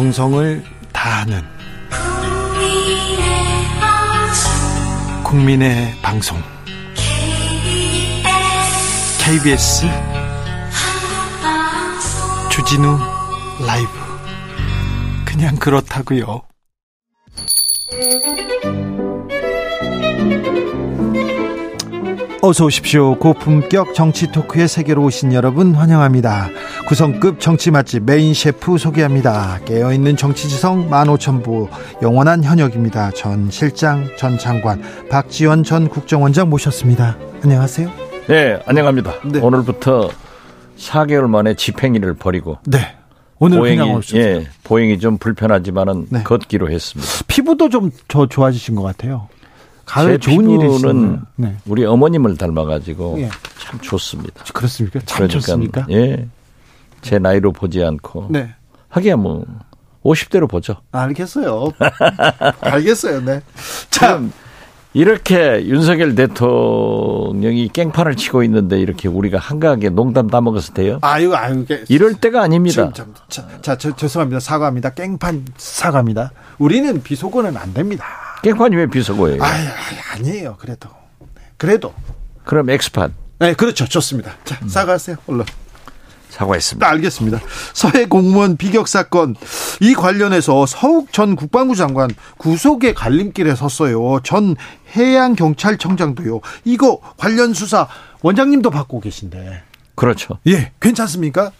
정성을 0.00 0.64
다하는 0.94 1.42
국민의 5.22 5.92
방송 6.00 6.38
KBS 9.22 9.84
주진우 12.50 12.98
라이브 13.66 13.90
그냥 15.26 15.56
그렇다고요. 15.56 16.44
어서 22.40 22.64
오십시오. 22.64 23.18
고품격 23.18 23.94
정치 23.94 24.32
토크의 24.32 24.66
세계로 24.66 25.04
오신 25.04 25.34
여러분 25.34 25.74
환영합니다. 25.74 26.48
구성급 26.90 27.38
정치 27.38 27.70
맛집 27.70 28.02
메인 28.02 28.34
셰프 28.34 28.76
소개합니다. 28.76 29.60
깨어있는 29.64 30.16
정치지성 30.16 30.90
15,000부 30.90 31.68
영원한 32.02 32.42
현역입니다. 32.42 33.12
전 33.12 33.48
실장, 33.48 34.08
전 34.18 34.36
장관, 34.36 34.82
박지원 35.08 35.62
전 35.62 35.88
국정원장 35.88 36.50
모셨습니다. 36.50 37.16
안녕하세요. 37.44 37.88
네, 38.26 38.60
안녕합니다. 38.66 39.12
네. 39.24 39.38
오늘부터 39.38 40.10
4개월 40.78 41.28
만에 41.28 41.54
집행일을 41.54 42.14
버리고 42.14 42.58
네. 42.66 42.96
오늘 43.38 43.58
보행이. 43.58 44.00
예, 44.14 44.48
보행이 44.64 44.98
좀 44.98 45.16
불편하지만은 45.16 46.06
네. 46.10 46.24
걷기로 46.24 46.72
했습니다. 46.72 47.08
피부도 47.28 47.68
좀 47.68 47.92
더 48.08 48.26
좋아지신 48.26 48.74
것 48.74 48.82
같아요. 48.82 49.28
가을 49.84 50.18
좋은 50.18 50.50
일이 50.50 50.74
있는 50.74 51.20
네. 51.36 51.54
우리 51.66 51.84
어머님을 51.84 52.36
닮아가지고 52.36 53.14
예. 53.20 53.28
참 53.60 53.78
좋습니다. 53.80 54.42
그렇습니까? 54.52 54.98
참 55.04 55.28
그러니까, 55.28 55.38
좋습니까? 55.38 55.86
예, 55.90 56.26
제 57.02 57.18
나이로 57.18 57.52
보지 57.52 57.82
않고 57.82 58.26
네. 58.30 58.54
하기야 58.88 59.16
뭐 59.16 59.44
50대로 60.04 60.48
보죠. 60.48 60.76
알겠어요. 60.92 61.72
알겠어요. 62.60 63.20
네. 63.20 63.42
참 63.90 64.32
이렇게 64.92 65.64
윤석열 65.66 66.14
대통령이 66.16 67.68
깽판을 67.68 68.16
치고 68.16 68.42
있는데 68.44 68.80
이렇게 68.80 69.08
우리가 69.08 69.38
한가하게 69.38 69.90
농담 69.90 70.28
따먹어서 70.28 70.72
돼요? 70.72 70.98
아유, 71.02 71.32
아유. 71.34 71.64
이럴 71.88 72.14
때가 72.14 72.42
아닙니다. 72.42 72.90
지금, 72.92 73.14
자, 73.28 73.46
자, 73.62 73.76
자, 73.78 73.94
죄송합니다. 73.94 74.40
사과합니다. 74.40 74.90
깽판 74.90 75.44
사과합니다. 75.56 76.32
우리는 76.58 77.02
비속어는 77.02 77.56
안 77.56 77.72
됩니다. 77.72 78.04
깽판이 78.42 78.74
왜 78.74 78.86
비속어예요? 78.86 79.42
아, 79.42 79.46
아니에요. 80.14 80.56
그래도. 80.58 80.88
그래도. 81.56 81.94
그럼 82.44 82.70
엑스판. 82.70 83.14
네, 83.38 83.54
그렇죠. 83.54 83.86
좋습니다. 83.86 84.32
자, 84.44 84.58
음. 84.62 84.68
사과하세요. 84.68 85.16
얼른. 85.28 85.44
사과했습니다. 86.40 86.86
네, 86.86 86.92
알겠습니다. 86.92 87.40
서해 87.72 88.06
공무원 88.06 88.56
비격 88.56 88.88
사건 88.88 89.34
이 89.80 89.94
관련해서 89.94 90.66
서욱 90.66 91.12
전 91.12 91.36
국방부 91.36 91.74
장관 91.74 92.10
구속의 92.38 92.94
갈림길에 92.94 93.54
섰어요. 93.54 94.20
전 94.22 94.56
해양 94.96 95.34
경찰청장도요. 95.34 96.40
이거 96.64 97.00
관련 97.16 97.52
수사 97.52 97.88
원장님도 98.22 98.70
받고 98.70 99.00
계신데. 99.00 99.62
그렇죠. 99.94 100.38
예, 100.46 100.72
괜찮습니까? 100.80 101.52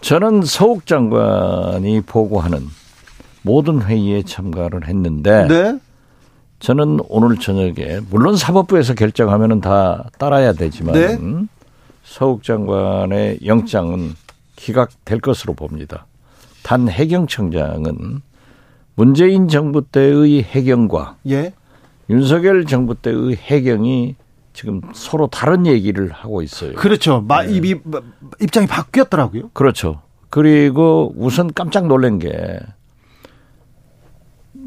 저는 0.00 0.42
서욱 0.44 0.86
장관이 0.86 2.02
보고하는 2.02 2.66
모든 3.42 3.82
회의에 3.82 4.22
참가를 4.22 4.88
했는데 4.88 5.46
네? 5.46 5.78
저는 6.58 7.00
오늘 7.08 7.36
저녁에 7.36 8.00
물론 8.10 8.36
사법부에서 8.36 8.94
결정하면은 8.94 9.60
다 9.60 10.04
따라야 10.18 10.52
되지만 10.52 10.94
네? 10.94 11.18
서욱 12.06 12.42
장관의 12.42 13.40
영장은 13.44 14.14
기각될 14.54 15.20
것으로 15.20 15.52
봅니다. 15.54 16.06
단 16.62 16.88
해경청장은 16.88 18.22
문재인 18.94 19.48
정부 19.48 19.82
때의 19.82 20.42
해경과 20.42 21.16
예? 21.28 21.52
윤석열 22.08 22.64
정부 22.64 22.94
때의 22.94 23.36
해경이 23.36 24.14
지금 24.54 24.80
서로 24.94 25.26
다른 25.26 25.66
얘기를 25.66 26.10
하고 26.10 26.40
있어요. 26.40 26.74
그렇죠. 26.76 27.20
마, 27.20 27.42
네. 27.42 27.52
입이, 27.54 27.74
입장이 28.40 28.66
바뀌었더라고요. 28.66 29.50
그렇죠. 29.52 30.00
그리고 30.30 31.12
우선 31.16 31.52
깜짝 31.52 31.86
놀란 31.86 32.18
게 32.18 32.58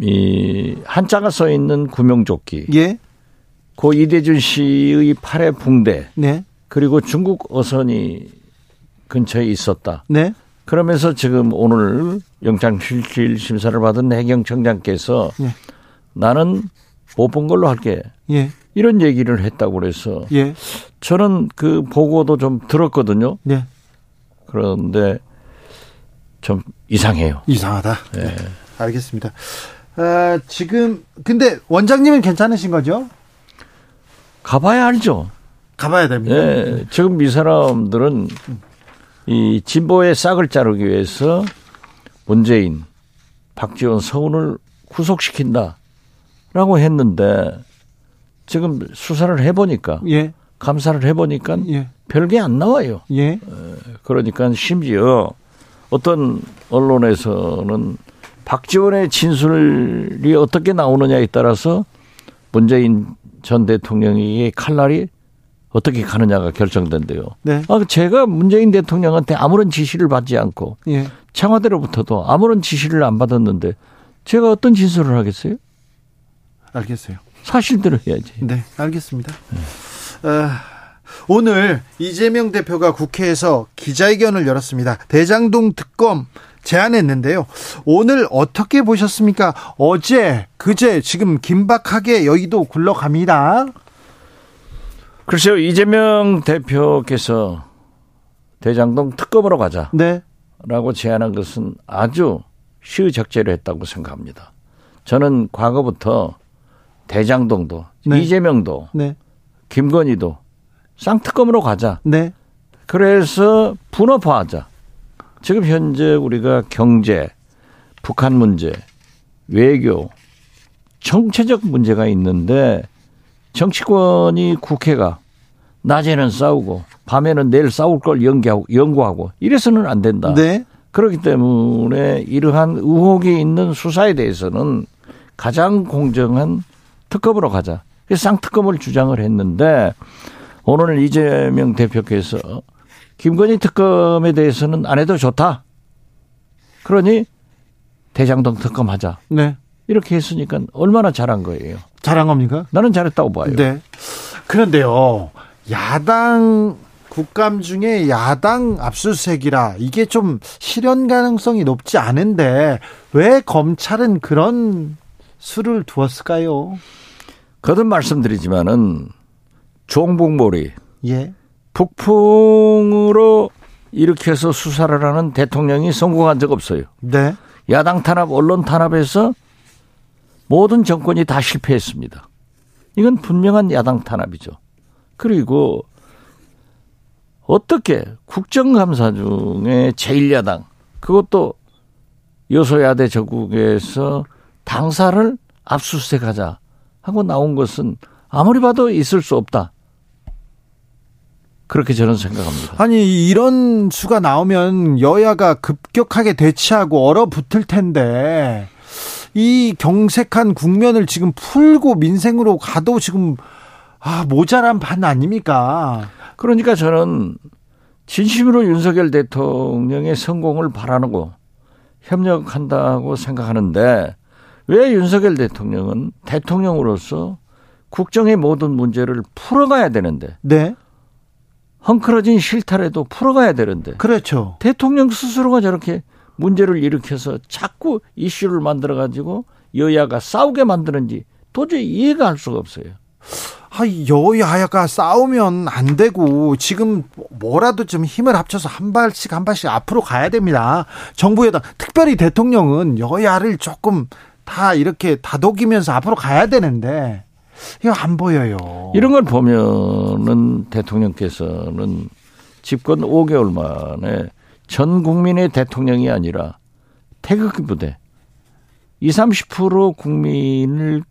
이 0.01 0.77
한자가 0.85 1.29
써 1.29 1.49
있는 1.49 1.87
구명조끼. 1.87 2.67
예. 2.73 2.97
고 3.75 3.93
이대준 3.93 4.39
씨의 4.39 5.13
팔에 5.15 5.51
붕대. 5.51 6.09
네. 6.15 6.43
그리고 6.69 7.01
중국 7.01 7.47
어선이 7.49 8.29
근처에 9.07 9.45
있었다. 9.45 10.03
네. 10.07 10.33
그러면서 10.65 11.13
지금 11.13 11.51
오늘 11.53 12.21
영장 12.43 12.79
실질 12.79 13.37
심사를 13.39 13.77
받은 13.79 14.11
해경청장께서 14.13 15.31
예. 15.41 15.53
나는 16.13 16.63
못 17.17 17.29
본 17.29 17.47
걸로 17.47 17.67
할게. 17.67 18.03
예. 18.29 18.51
이런 18.75 19.01
얘기를 19.01 19.43
했다고 19.43 19.73
그래서 19.79 20.25
예. 20.31 20.53
저는 21.01 21.49
그 21.55 21.81
보고도 21.81 22.37
좀 22.37 22.59
들었거든요. 22.67 23.39
예. 23.49 23.65
그런데 24.45 25.17
좀 26.41 26.61
이상해요. 26.87 27.41
이상하다. 27.47 27.95
예. 28.17 28.21
네. 28.21 28.35
알겠습니다. 28.77 29.31
어, 29.97 30.39
지금 30.47 31.03
근데 31.23 31.57
원장님은 31.67 32.21
괜찮으신 32.21 32.69
거죠? 32.69 33.09
가봐야 34.43 34.85
알죠. 34.85 35.31
가봐야 35.79 36.09
됩니다. 36.09 36.35
네, 36.35 36.85
지금 36.89 37.21
이 37.21 37.29
사람들은 37.29 38.27
이 39.27 39.61
진보의 39.63 40.13
싹을 40.13 40.49
자르기 40.49 40.85
위해서 40.85 41.45
문재인, 42.25 42.83
박지원, 43.55 44.01
서훈을 44.01 44.57
구속시킨다라고 44.89 45.77
했는데 46.77 47.57
지금 48.45 48.79
수사를 48.93 49.39
해보니까 49.39 50.01
예. 50.09 50.33
감사를 50.59 51.01
해보니까 51.05 51.57
예. 51.69 51.87
별게 52.09 52.39
안 52.39 52.59
나와요. 52.59 53.01
예. 53.11 53.39
그러니까 54.03 54.51
심지어 54.53 55.29
어떤 55.89 56.41
언론에서는 56.69 57.97
박지원의 58.43 59.09
진술이 59.09 60.35
어떻게 60.35 60.73
나오느냐에 60.73 61.27
따라서 61.27 61.85
문재인 62.51 63.07
전 63.43 63.65
대통령의 63.65 64.51
칼날이 64.51 65.07
어떻게 65.71 66.01
가느냐가 66.01 66.51
결정된대요. 66.51 67.23
네. 67.43 67.63
아, 67.67 67.81
제가 67.87 68.25
문재인 68.25 68.71
대통령한테 68.71 69.35
아무런 69.35 69.69
지시를 69.69 70.07
받지 70.07 70.37
않고 70.37 70.77
예. 70.87 71.07
청와대로부터도 71.33 72.25
아무런 72.27 72.61
지시를 72.61 73.03
안 73.03 73.17
받았는데 73.19 73.73
제가 74.25 74.51
어떤 74.51 74.73
진술을 74.73 75.15
하겠어요? 75.17 75.55
알겠어요. 76.73 77.17
사실대로 77.43 77.99
해야지. 78.05 78.33
네, 78.39 78.63
알겠습니다. 78.77 79.33
네. 79.49 80.27
어, 80.29 80.49
오늘 81.27 81.81
이재명 81.99 82.51
대표가 82.51 82.93
국회에서 82.93 83.67
기자회견을 83.75 84.47
열었습니다. 84.47 84.97
대장동 85.07 85.73
특검 85.73 86.27
제안했는데요. 86.63 87.45
오늘 87.85 88.27
어떻게 88.31 88.81
보셨습니까? 88.81 89.53
어제, 89.77 90.47
그제 90.57 91.01
지금 91.01 91.39
긴박하게 91.39 92.25
여의도 92.25 92.65
굴러갑니다. 92.65 93.67
글쎄요, 95.29 95.57
이재명 95.57 96.41
대표께서 96.41 97.63
대장동 98.61 99.11
특검으로 99.11 99.59
가자. 99.59 99.91
네. 99.93 100.23
라고 100.67 100.91
제안한 100.91 101.35
것은 101.35 101.75
아주 101.85 102.41
시의적재로 102.83 103.51
했다고 103.51 103.85
생각합니다. 103.85 104.53
저는 105.05 105.49
과거부터 105.51 106.35
대장동도 107.05 107.85
네. 108.07 108.21
이재명도 108.21 108.89
네. 108.93 109.15
김건희도 109.69 110.39
쌍특검으로 110.97 111.61
가자. 111.61 111.99
네. 112.01 112.33
그래서 112.87 113.75
분업화하자. 113.91 114.67
지금 115.43 115.63
현재 115.63 116.15
우리가 116.15 116.63
경제, 116.69 117.29
북한 118.01 118.33
문제, 118.33 118.73
외교, 119.47 120.09
정체적 121.01 121.67
문제가 121.67 122.07
있는데 122.07 122.81
정치권이 123.53 124.57
국회가 124.61 125.19
낮에는 125.81 126.29
싸우고 126.29 126.83
밤에는 127.05 127.49
내일 127.49 127.71
싸울 127.71 127.99
걸 127.99 128.23
연기하고 128.23 128.65
연구하고 128.71 129.31
이래서는 129.39 129.85
안 129.85 130.01
된다. 130.01 130.33
네. 130.33 130.65
그렇기 130.91 131.17
때문에 131.17 132.25
이러한 132.27 132.77
의혹이 132.77 133.39
있는 133.39 133.73
수사에 133.73 134.13
대해서는 134.13 134.85
가장 135.37 135.83
공정한 135.83 136.63
특검으로 137.09 137.49
가자. 137.49 137.83
그래서 138.05 138.23
쌍특검을 138.23 138.79
주장을 138.79 139.17
했는데 139.17 139.93
오늘 140.63 140.99
이재명 140.99 141.75
대표께서 141.75 142.39
김건희 143.17 143.57
특검에 143.59 144.31
대해서는 144.31 144.85
안 144.85 144.99
해도 144.99 145.17
좋다. 145.17 145.63
그러니 146.83 147.25
대장동 148.13 148.55
특검 148.55 148.89
하자. 148.89 149.19
네. 149.29 149.55
이렇게 149.87 150.15
했으니까 150.15 150.59
얼마나 150.73 151.11
잘한 151.11 151.43
거예요. 151.43 151.77
잘한 152.01 152.27
겁니까? 152.27 152.65
나는 152.71 152.91
잘했다고 152.91 153.31
봐요. 153.31 153.55
네. 153.55 153.79
그런데요. 154.47 155.31
야당 155.71 156.77
국감 157.09 157.61
중에 157.61 158.07
야당 158.07 158.77
압수수색이라 158.79 159.75
이게 159.79 160.05
좀 160.05 160.39
실현 160.59 161.07
가능성이 161.07 161.63
높지 161.63 161.97
않은데 161.97 162.79
왜 163.13 163.41
검찰은 163.41 164.19
그런 164.19 164.97
수를 165.37 165.83
두었을까요? 165.83 166.77
거듭 167.61 167.87
말씀드리지만은 167.87 169.09
종북몰이 169.87 170.71
예. 171.07 171.33
북풍으로 171.73 173.49
일으켜서 173.91 174.51
수사를 174.51 175.03
하는 175.03 175.33
대통령이 175.33 175.91
성공한 175.91 176.39
적 176.39 176.51
없어요. 176.51 176.83
네. 177.01 177.35
야당 177.69 178.03
탄압, 178.03 178.31
언론 178.31 178.63
탄압에서 178.63 179.33
모든 180.47 180.83
정권이 180.83 181.25
다 181.25 181.41
실패했습니다. 181.41 182.27
이건 182.97 183.17
분명한 183.17 183.71
야당 183.71 184.03
탄압이죠. 184.03 184.51
그리고 185.19 185.83
어떻게 187.45 188.05
국정감사 188.23 189.11
중에 189.11 189.91
제1야당 189.91 190.63
그것도 191.01 191.55
여소야대 192.49 193.09
전국에서 193.09 194.23
당사를 194.63 195.37
압수수색하자 195.65 196.59
하고 197.01 197.23
나온 197.23 197.55
것은 197.55 197.97
아무리 198.29 198.61
봐도 198.61 198.89
있을 198.89 199.21
수 199.21 199.35
없다. 199.35 199.73
그렇게 201.67 201.93
저는 201.93 202.15
생각합니다. 202.15 202.75
아니 202.77 203.27
이런 203.27 203.89
수가 203.91 204.21
나오면 204.21 205.01
여야가 205.01 205.55
급격하게 205.55 206.33
대치하고 206.33 207.05
얼어붙을 207.07 207.65
텐데 207.65 208.69
이 209.33 209.75
경색한 209.77 210.53
국면을 210.53 211.05
지금 211.07 211.33
풀고 211.33 211.95
민생으로 211.95 212.57
가도 212.57 213.01
지금 213.01 213.35
아 213.99 214.25
모자란 214.27 214.79
반 214.79 215.03
아닙니까? 215.03 216.09
그러니까 216.35 216.75
저는 216.75 217.37
진심으로 218.05 218.65
윤석열 218.65 219.11
대통령의 219.11 220.15
성공을 220.15 220.69
바라고 220.69 221.33
협력한다고 222.01 223.15
생각하는데 223.15 224.15
왜 224.67 224.93
윤석열 224.93 225.35
대통령은 225.35 226.11
대통령으로서 226.25 227.37
국정의 227.89 228.35
모든 228.35 228.71
문제를 228.71 229.23
풀어가야 229.35 229.89
되는데 229.89 230.37
네. 230.41 230.75
헝클어진 231.87 232.39
실타래도 232.39 233.05
풀어가야 233.05 233.53
되는데 233.53 233.93
그렇죠. 233.93 234.57
대통령 234.59 235.09
스스로가 235.09 235.61
저렇게 235.61 236.03
문제를 236.35 236.81
일으켜서 236.83 237.37
자꾸 237.47 237.99
이슈를 238.15 238.59
만들어 238.61 238.95
가지고 238.95 239.45
여야가 239.75 240.19
싸우게 240.19 240.63
만드는지 240.63 241.25
도저히 241.51 241.85
이해가 241.85 242.27
할 242.27 242.37
수가 242.37 242.57
없어요. 242.57 242.85
아, 243.79 243.83
여야가 244.09 244.87
싸우면 244.87 245.69
안 245.69 245.95
되고 245.95 246.57
지금 246.57 247.03
뭐라도 247.29 247.85
좀 247.85 248.03
힘을 248.03 248.35
합쳐서 248.35 248.67
한 248.67 248.91
발씩 248.91 249.31
한 249.31 249.45
발씩 249.45 249.69
앞으로 249.69 250.01
가야 250.01 250.27
됩니다. 250.27 250.85
정부 251.15 251.47
여당 251.47 251.61
특별히 251.77 252.17
대통령은 252.17 252.99
여야를 252.99 253.57
조금 253.57 254.07
다 254.43 254.73
이렇게 254.73 255.15
다독이면서 255.15 255.93
앞으로 255.93 256.15
가야 256.15 256.47
되는데 256.47 257.23
이거 257.81 257.93
안 257.93 258.17
보여요. 258.17 258.57
이런 258.95 259.13
걸 259.13 259.21
보면은 259.21 260.65
대통령께서는 260.65 262.09
집권 262.61 262.99
5개월 262.99 263.53
만에 263.53 264.27
전 264.67 265.03
국민의 265.03 265.49
대통령이 265.49 266.09
아니라 266.09 266.57
태극기 267.21 267.61
부대 267.61 267.97
20, 268.99 269.23
30% 269.23 269.95
국민을 269.95 271.03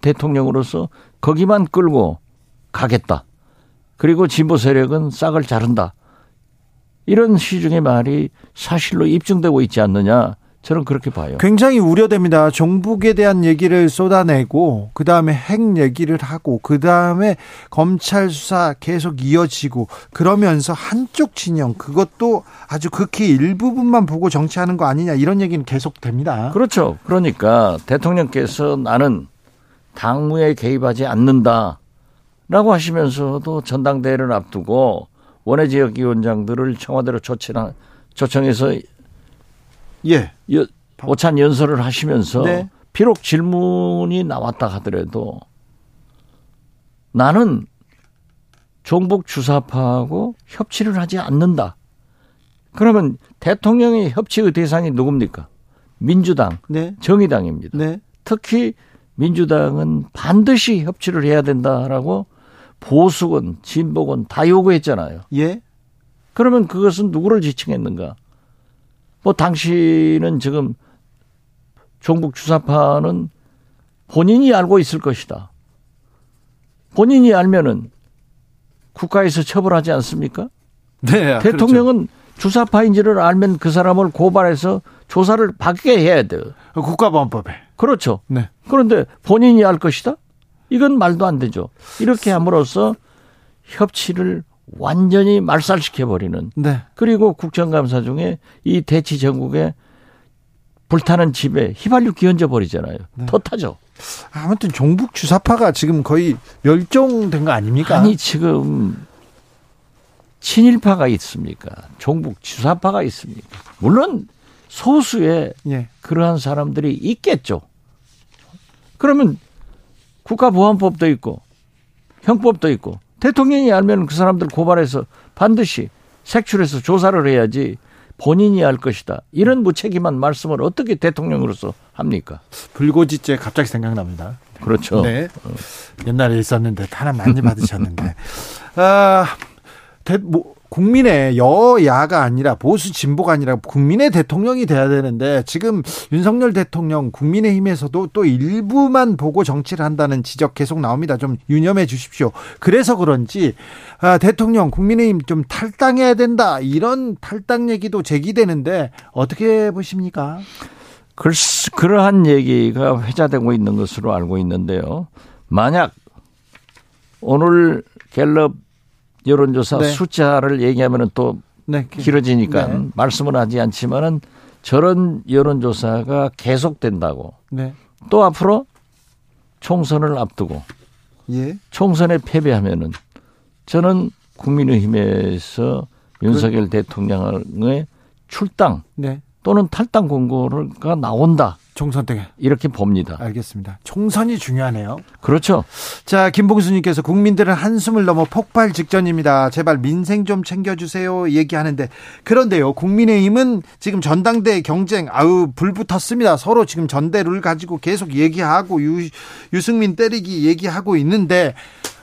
대통령으로서 0.00 0.88
거기만 1.20 1.66
끌고 1.66 2.18
가겠다. 2.72 3.24
그리고 3.96 4.26
진보 4.26 4.56
세력은 4.56 5.10
싹을 5.10 5.42
자른다. 5.42 5.94
이런 7.06 7.36
시중의 7.36 7.80
말이 7.80 8.30
사실로 8.54 9.06
입증되고 9.06 9.60
있지 9.62 9.80
않느냐. 9.80 10.36
저는 10.62 10.84
그렇게 10.84 11.10
봐요. 11.10 11.38
굉장히 11.40 11.78
우려됩니다. 11.78 12.50
종북에 12.50 13.14
대한 13.14 13.44
얘기를 13.44 13.88
쏟아내고 13.88 14.90
그 14.92 15.04
다음에 15.04 15.32
핵 15.32 15.78
얘기를 15.78 16.18
하고 16.20 16.60
그 16.62 16.78
다음에 16.78 17.36
검찰 17.70 18.28
수사 18.28 18.74
계속 18.78 19.24
이어지고 19.24 19.88
그러면서 20.12 20.74
한쪽 20.74 21.34
진영 21.34 21.72
그것도 21.74 22.44
아주 22.68 22.90
극히 22.90 23.28
일부분만 23.30 24.04
보고 24.04 24.28
정치하는 24.28 24.76
거 24.76 24.84
아니냐 24.84 25.14
이런 25.14 25.40
얘기는 25.40 25.64
계속 25.64 25.98
됩니다. 26.00 26.50
그렇죠. 26.52 26.98
그러니까 27.04 27.78
대통령께서 27.86 28.76
나는 28.76 29.28
당무에 30.00 30.54
개입하지 30.54 31.04
않는다라고 31.04 32.72
하시면서도 32.72 33.60
전당대회를 33.60 34.32
앞두고 34.32 35.08
원외 35.44 35.68
지역 35.68 35.98
위원장들을 35.98 36.76
청와대로 36.76 37.20
초청해서 38.14 38.76
예. 40.06 40.32
오찬 41.04 41.38
연설을 41.38 41.84
하시면서 41.84 42.42
네. 42.42 42.70
비록 42.94 43.22
질문이 43.22 44.24
나왔다 44.24 44.68
하더라도 44.68 45.38
나는 47.12 47.66
종북 48.82 49.26
주사파하고 49.26 50.34
협치를 50.46 50.96
하지 50.96 51.18
않는다. 51.18 51.76
그러면 52.72 53.18
대통령의 53.38 54.12
협치의 54.12 54.52
대상이 54.52 54.92
누굽니까? 54.92 55.48
민주당, 55.98 56.56
네. 56.70 56.96
정의당입니다. 57.00 57.76
네. 57.76 58.00
특히 58.24 58.72
민주당은 59.20 60.06
반드시 60.14 60.82
협치를 60.82 61.24
해야 61.24 61.42
된다라고 61.42 62.24
보수건, 62.80 63.58
진보건 63.60 64.24
다 64.28 64.48
요구했잖아요. 64.48 65.20
예. 65.34 65.60
그러면 66.32 66.66
그것은 66.66 67.10
누구를 67.10 67.42
지칭했는가? 67.42 68.16
뭐 69.22 69.34
당신은 69.34 70.40
지금 70.40 70.72
종북 72.00 72.34
주사파는 72.34 73.28
본인이 74.08 74.54
알고 74.54 74.78
있을 74.78 74.98
것이다. 74.98 75.50
본인이 76.94 77.34
알면은 77.34 77.90
국가에서 78.94 79.42
처벌하지 79.42 79.92
않습니까? 79.92 80.48
네. 81.02 81.38
대통령은 81.40 82.06
그렇죠. 82.06 82.38
주사파인지를 82.38 83.18
알면 83.18 83.58
그 83.58 83.70
사람을 83.70 84.12
고발해서 84.12 84.80
조사를 85.10 85.52
받게 85.58 85.98
해야 85.98 86.22
돼요. 86.22 86.40
국가보안법에. 86.72 87.52
그렇죠. 87.76 88.20
네. 88.28 88.48
그런데 88.68 89.04
본인이 89.22 89.64
알 89.64 89.76
것이다? 89.78 90.14
이건 90.70 90.98
말도 90.98 91.26
안 91.26 91.40
되죠. 91.40 91.68
이렇게 91.98 92.30
함으로써 92.30 92.94
협치를 93.64 94.44
완전히 94.78 95.40
말살시켜 95.40 96.06
버리는. 96.06 96.52
네. 96.54 96.82
그리고 96.94 97.32
국정감사 97.32 98.02
중에 98.02 98.38
이 98.62 98.82
대치 98.82 99.18
전국에 99.18 99.74
불타는 100.88 101.32
집에 101.32 101.74
휘발유 101.76 102.12
기얹어 102.12 102.46
버리잖아요. 102.46 102.98
네. 103.14 103.26
터타죠. 103.26 103.78
아무튼 104.30 104.70
종북 104.70 105.12
주사파가 105.12 105.72
지금 105.72 106.04
거의 106.04 106.36
멸종된 106.62 107.44
거 107.44 107.50
아닙니까? 107.50 107.98
아니 107.98 108.16
지금 108.16 109.06
친일파가 110.38 111.08
있습니까? 111.08 111.70
종북 111.98 112.40
주사파가 112.40 113.02
있습니까? 113.02 113.58
물론 113.78 114.28
소수의 114.70 115.52
예. 115.66 115.88
그러한 116.00 116.38
사람들이 116.38 116.94
있겠죠. 116.94 117.60
그러면 118.98 119.38
국가보안법도 120.22 121.08
있고 121.08 121.42
형법도 122.22 122.70
있고 122.70 123.00
대통령이 123.18 123.72
알면 123.72 124.06
그 124.06 124.14
사람들 124.14 124.46
고발해서 124.48 125.06
반드시 125.34 125.90
색출해서 126.24 126.80
조사를 126.80 127.26
해야지 127.26 127.76
본인이 128.16 128.62
할 128.62 128.76
것이다. 128.76 129.22
이런 129.32 129.62
무책임한 129.62 130.18
말씀을 130.18 130.62
어떻게 130.62 130.94
대통령으로서 130.94 131.74
합니까? 131.92 132.40
불고지죄 132.74 133.36
갑자기 133.36 133.68
생각납니다. 133.68 134.38
그렇죠. 134.60 135.00
네. 135.02 135.26
옛날에 136.06 136.38
있었는데 136.38 136.86
탄압 136.86 137.16
많이 137.16 137.40
받으셨는데. 137.40 138.14
아, 138.76 139.26
대, 140.04 140.18
뭐, 140.18 140.54
국민의 140.70 141.36
여야가 141.36 142.22
아니라 142.22 142.54
보수 142.54 142.92
진보가 142.92 143.32
아니라 143.32 143.56
국민의 143.56 144.10
대통령이 144.10 144.66
돼야 144.66 144.88
되는데 144.88 145.42
지금 145.46 145.82
윤석열 146.12 146.52
대통령 146.52 147.10
국민의힘에서도 147.10 148.08
또 148.12 148.24
일부만 148.24 149.16
보고 149.16 149.44
정치를 149.44 149.84
한다는 149.84 150.22
지적 150.22 150.54
계속 150.54 150.80
나옵니다. 150.80 151.16
좀 151.16 151.36
유념해 151.50 151.86
주십시오. 151.86 152.32
그래서 152.60 152.96
그런지 152.96 153.54
아, 153.98 154.16
대통령 154.18 154.70
국민의힘 154.70 155.22
좀 155.22 155.44
탈당해야 155.44 156.14
된다 156.14 156.60
이런 156.60 157.16
탈당 157.20 157.68
얘기도 157.68 158.02
제기되는데 158.02 158.92
어떻게 159.12 159.70
보십니까? 159.72 160.38
글 161.16 161.32
그러한 161.76 162.26
얘기가 162.26 163.02
회자되고 163.02 163.52
있는 163.52 163.76
것으로 163.76 164.14
알고 164.14 164.38
있는데요. 164.38 165.08
만약 165.48 165.92
오늘 167.20 167.82
갤럽 168.10 168.54
여론조사 169.30 169.78
네. 169.78 169.88
숫자를 169.88 170.60
얘기하면은 170.60 171.10
또 171.14 171.38
네. 171.66 171.86
길어지니까 171.88 172.66
네. 172.66 172.88
말씀은 172.94 173.36
하지 173.36 173.60
않지만은 173.60 174.20
저런 174.62 175.22
여론조사가 175.28 176.32
계속된다고. 176.36 177.34
네. 177.50 177.72
또 178.10 178.24
앞으로 178.24 178.66
총선을 179.60 180.18
앞두고 180.18 180.62
예. 181.30 181.56
총선에 181.70 182.18
패배하면은 182.18 182.90
저는 183.66 184.10
국민의힘에서 184.36 185.86
윤석열 186.22 186.64
그... 186.64 186.70
대통령의 186.70 187.86
출당 188.28 188.82
네. 188.94 189.20
또는 189.42 189.68
탈당 189.70 190.08
공고가 190.08 190.94
나온다. 190.94 191.58
총선 191.74 192.04
때 192.04 192.26
이렇게 192.36 192.68
봅니다. 192.68 193.16
알겠습니다. 193.18 193.78
총선이 193.84 194.38
중요하네요. 194.38 194.98
그렇죠. 195.20 195.64
자, 196.04 196.30
김봉수님께서 196.30 197.02
국민들은 197.02 197.54
한숨을 197.54 198.04
넘어 198.04 198.24
폭발 198.24 198.72
직전입니다. 198.72 199.50
제발 199.50 199.78
민생 199.78 200.24
좀 200.24 200.44
챙겨주세요. 200.44 201.30
얘기하는데 201.30 201.88
그런데요, 202.24 202.72
국민의힘은 202.74 203.62
지금 203.78 204.00
전당대 204.00 204.60
경쟁 204.60 205.08
아우 205.10 205.52
불 205.54 205.72
붙었습니다. 205.72 206.36
서로 206.36 206.66
지금 206.66 206.88
전대를 206.88 207.40
가지고 207.40 207.78
계속 207.78 208.14
얘기하고 208.14 208.82
유, 208.82 209.08
유승민 209.52 209.96
때리기 209.96 210.46
얘기하고 210.46 210.96
있는데 210.96 211.54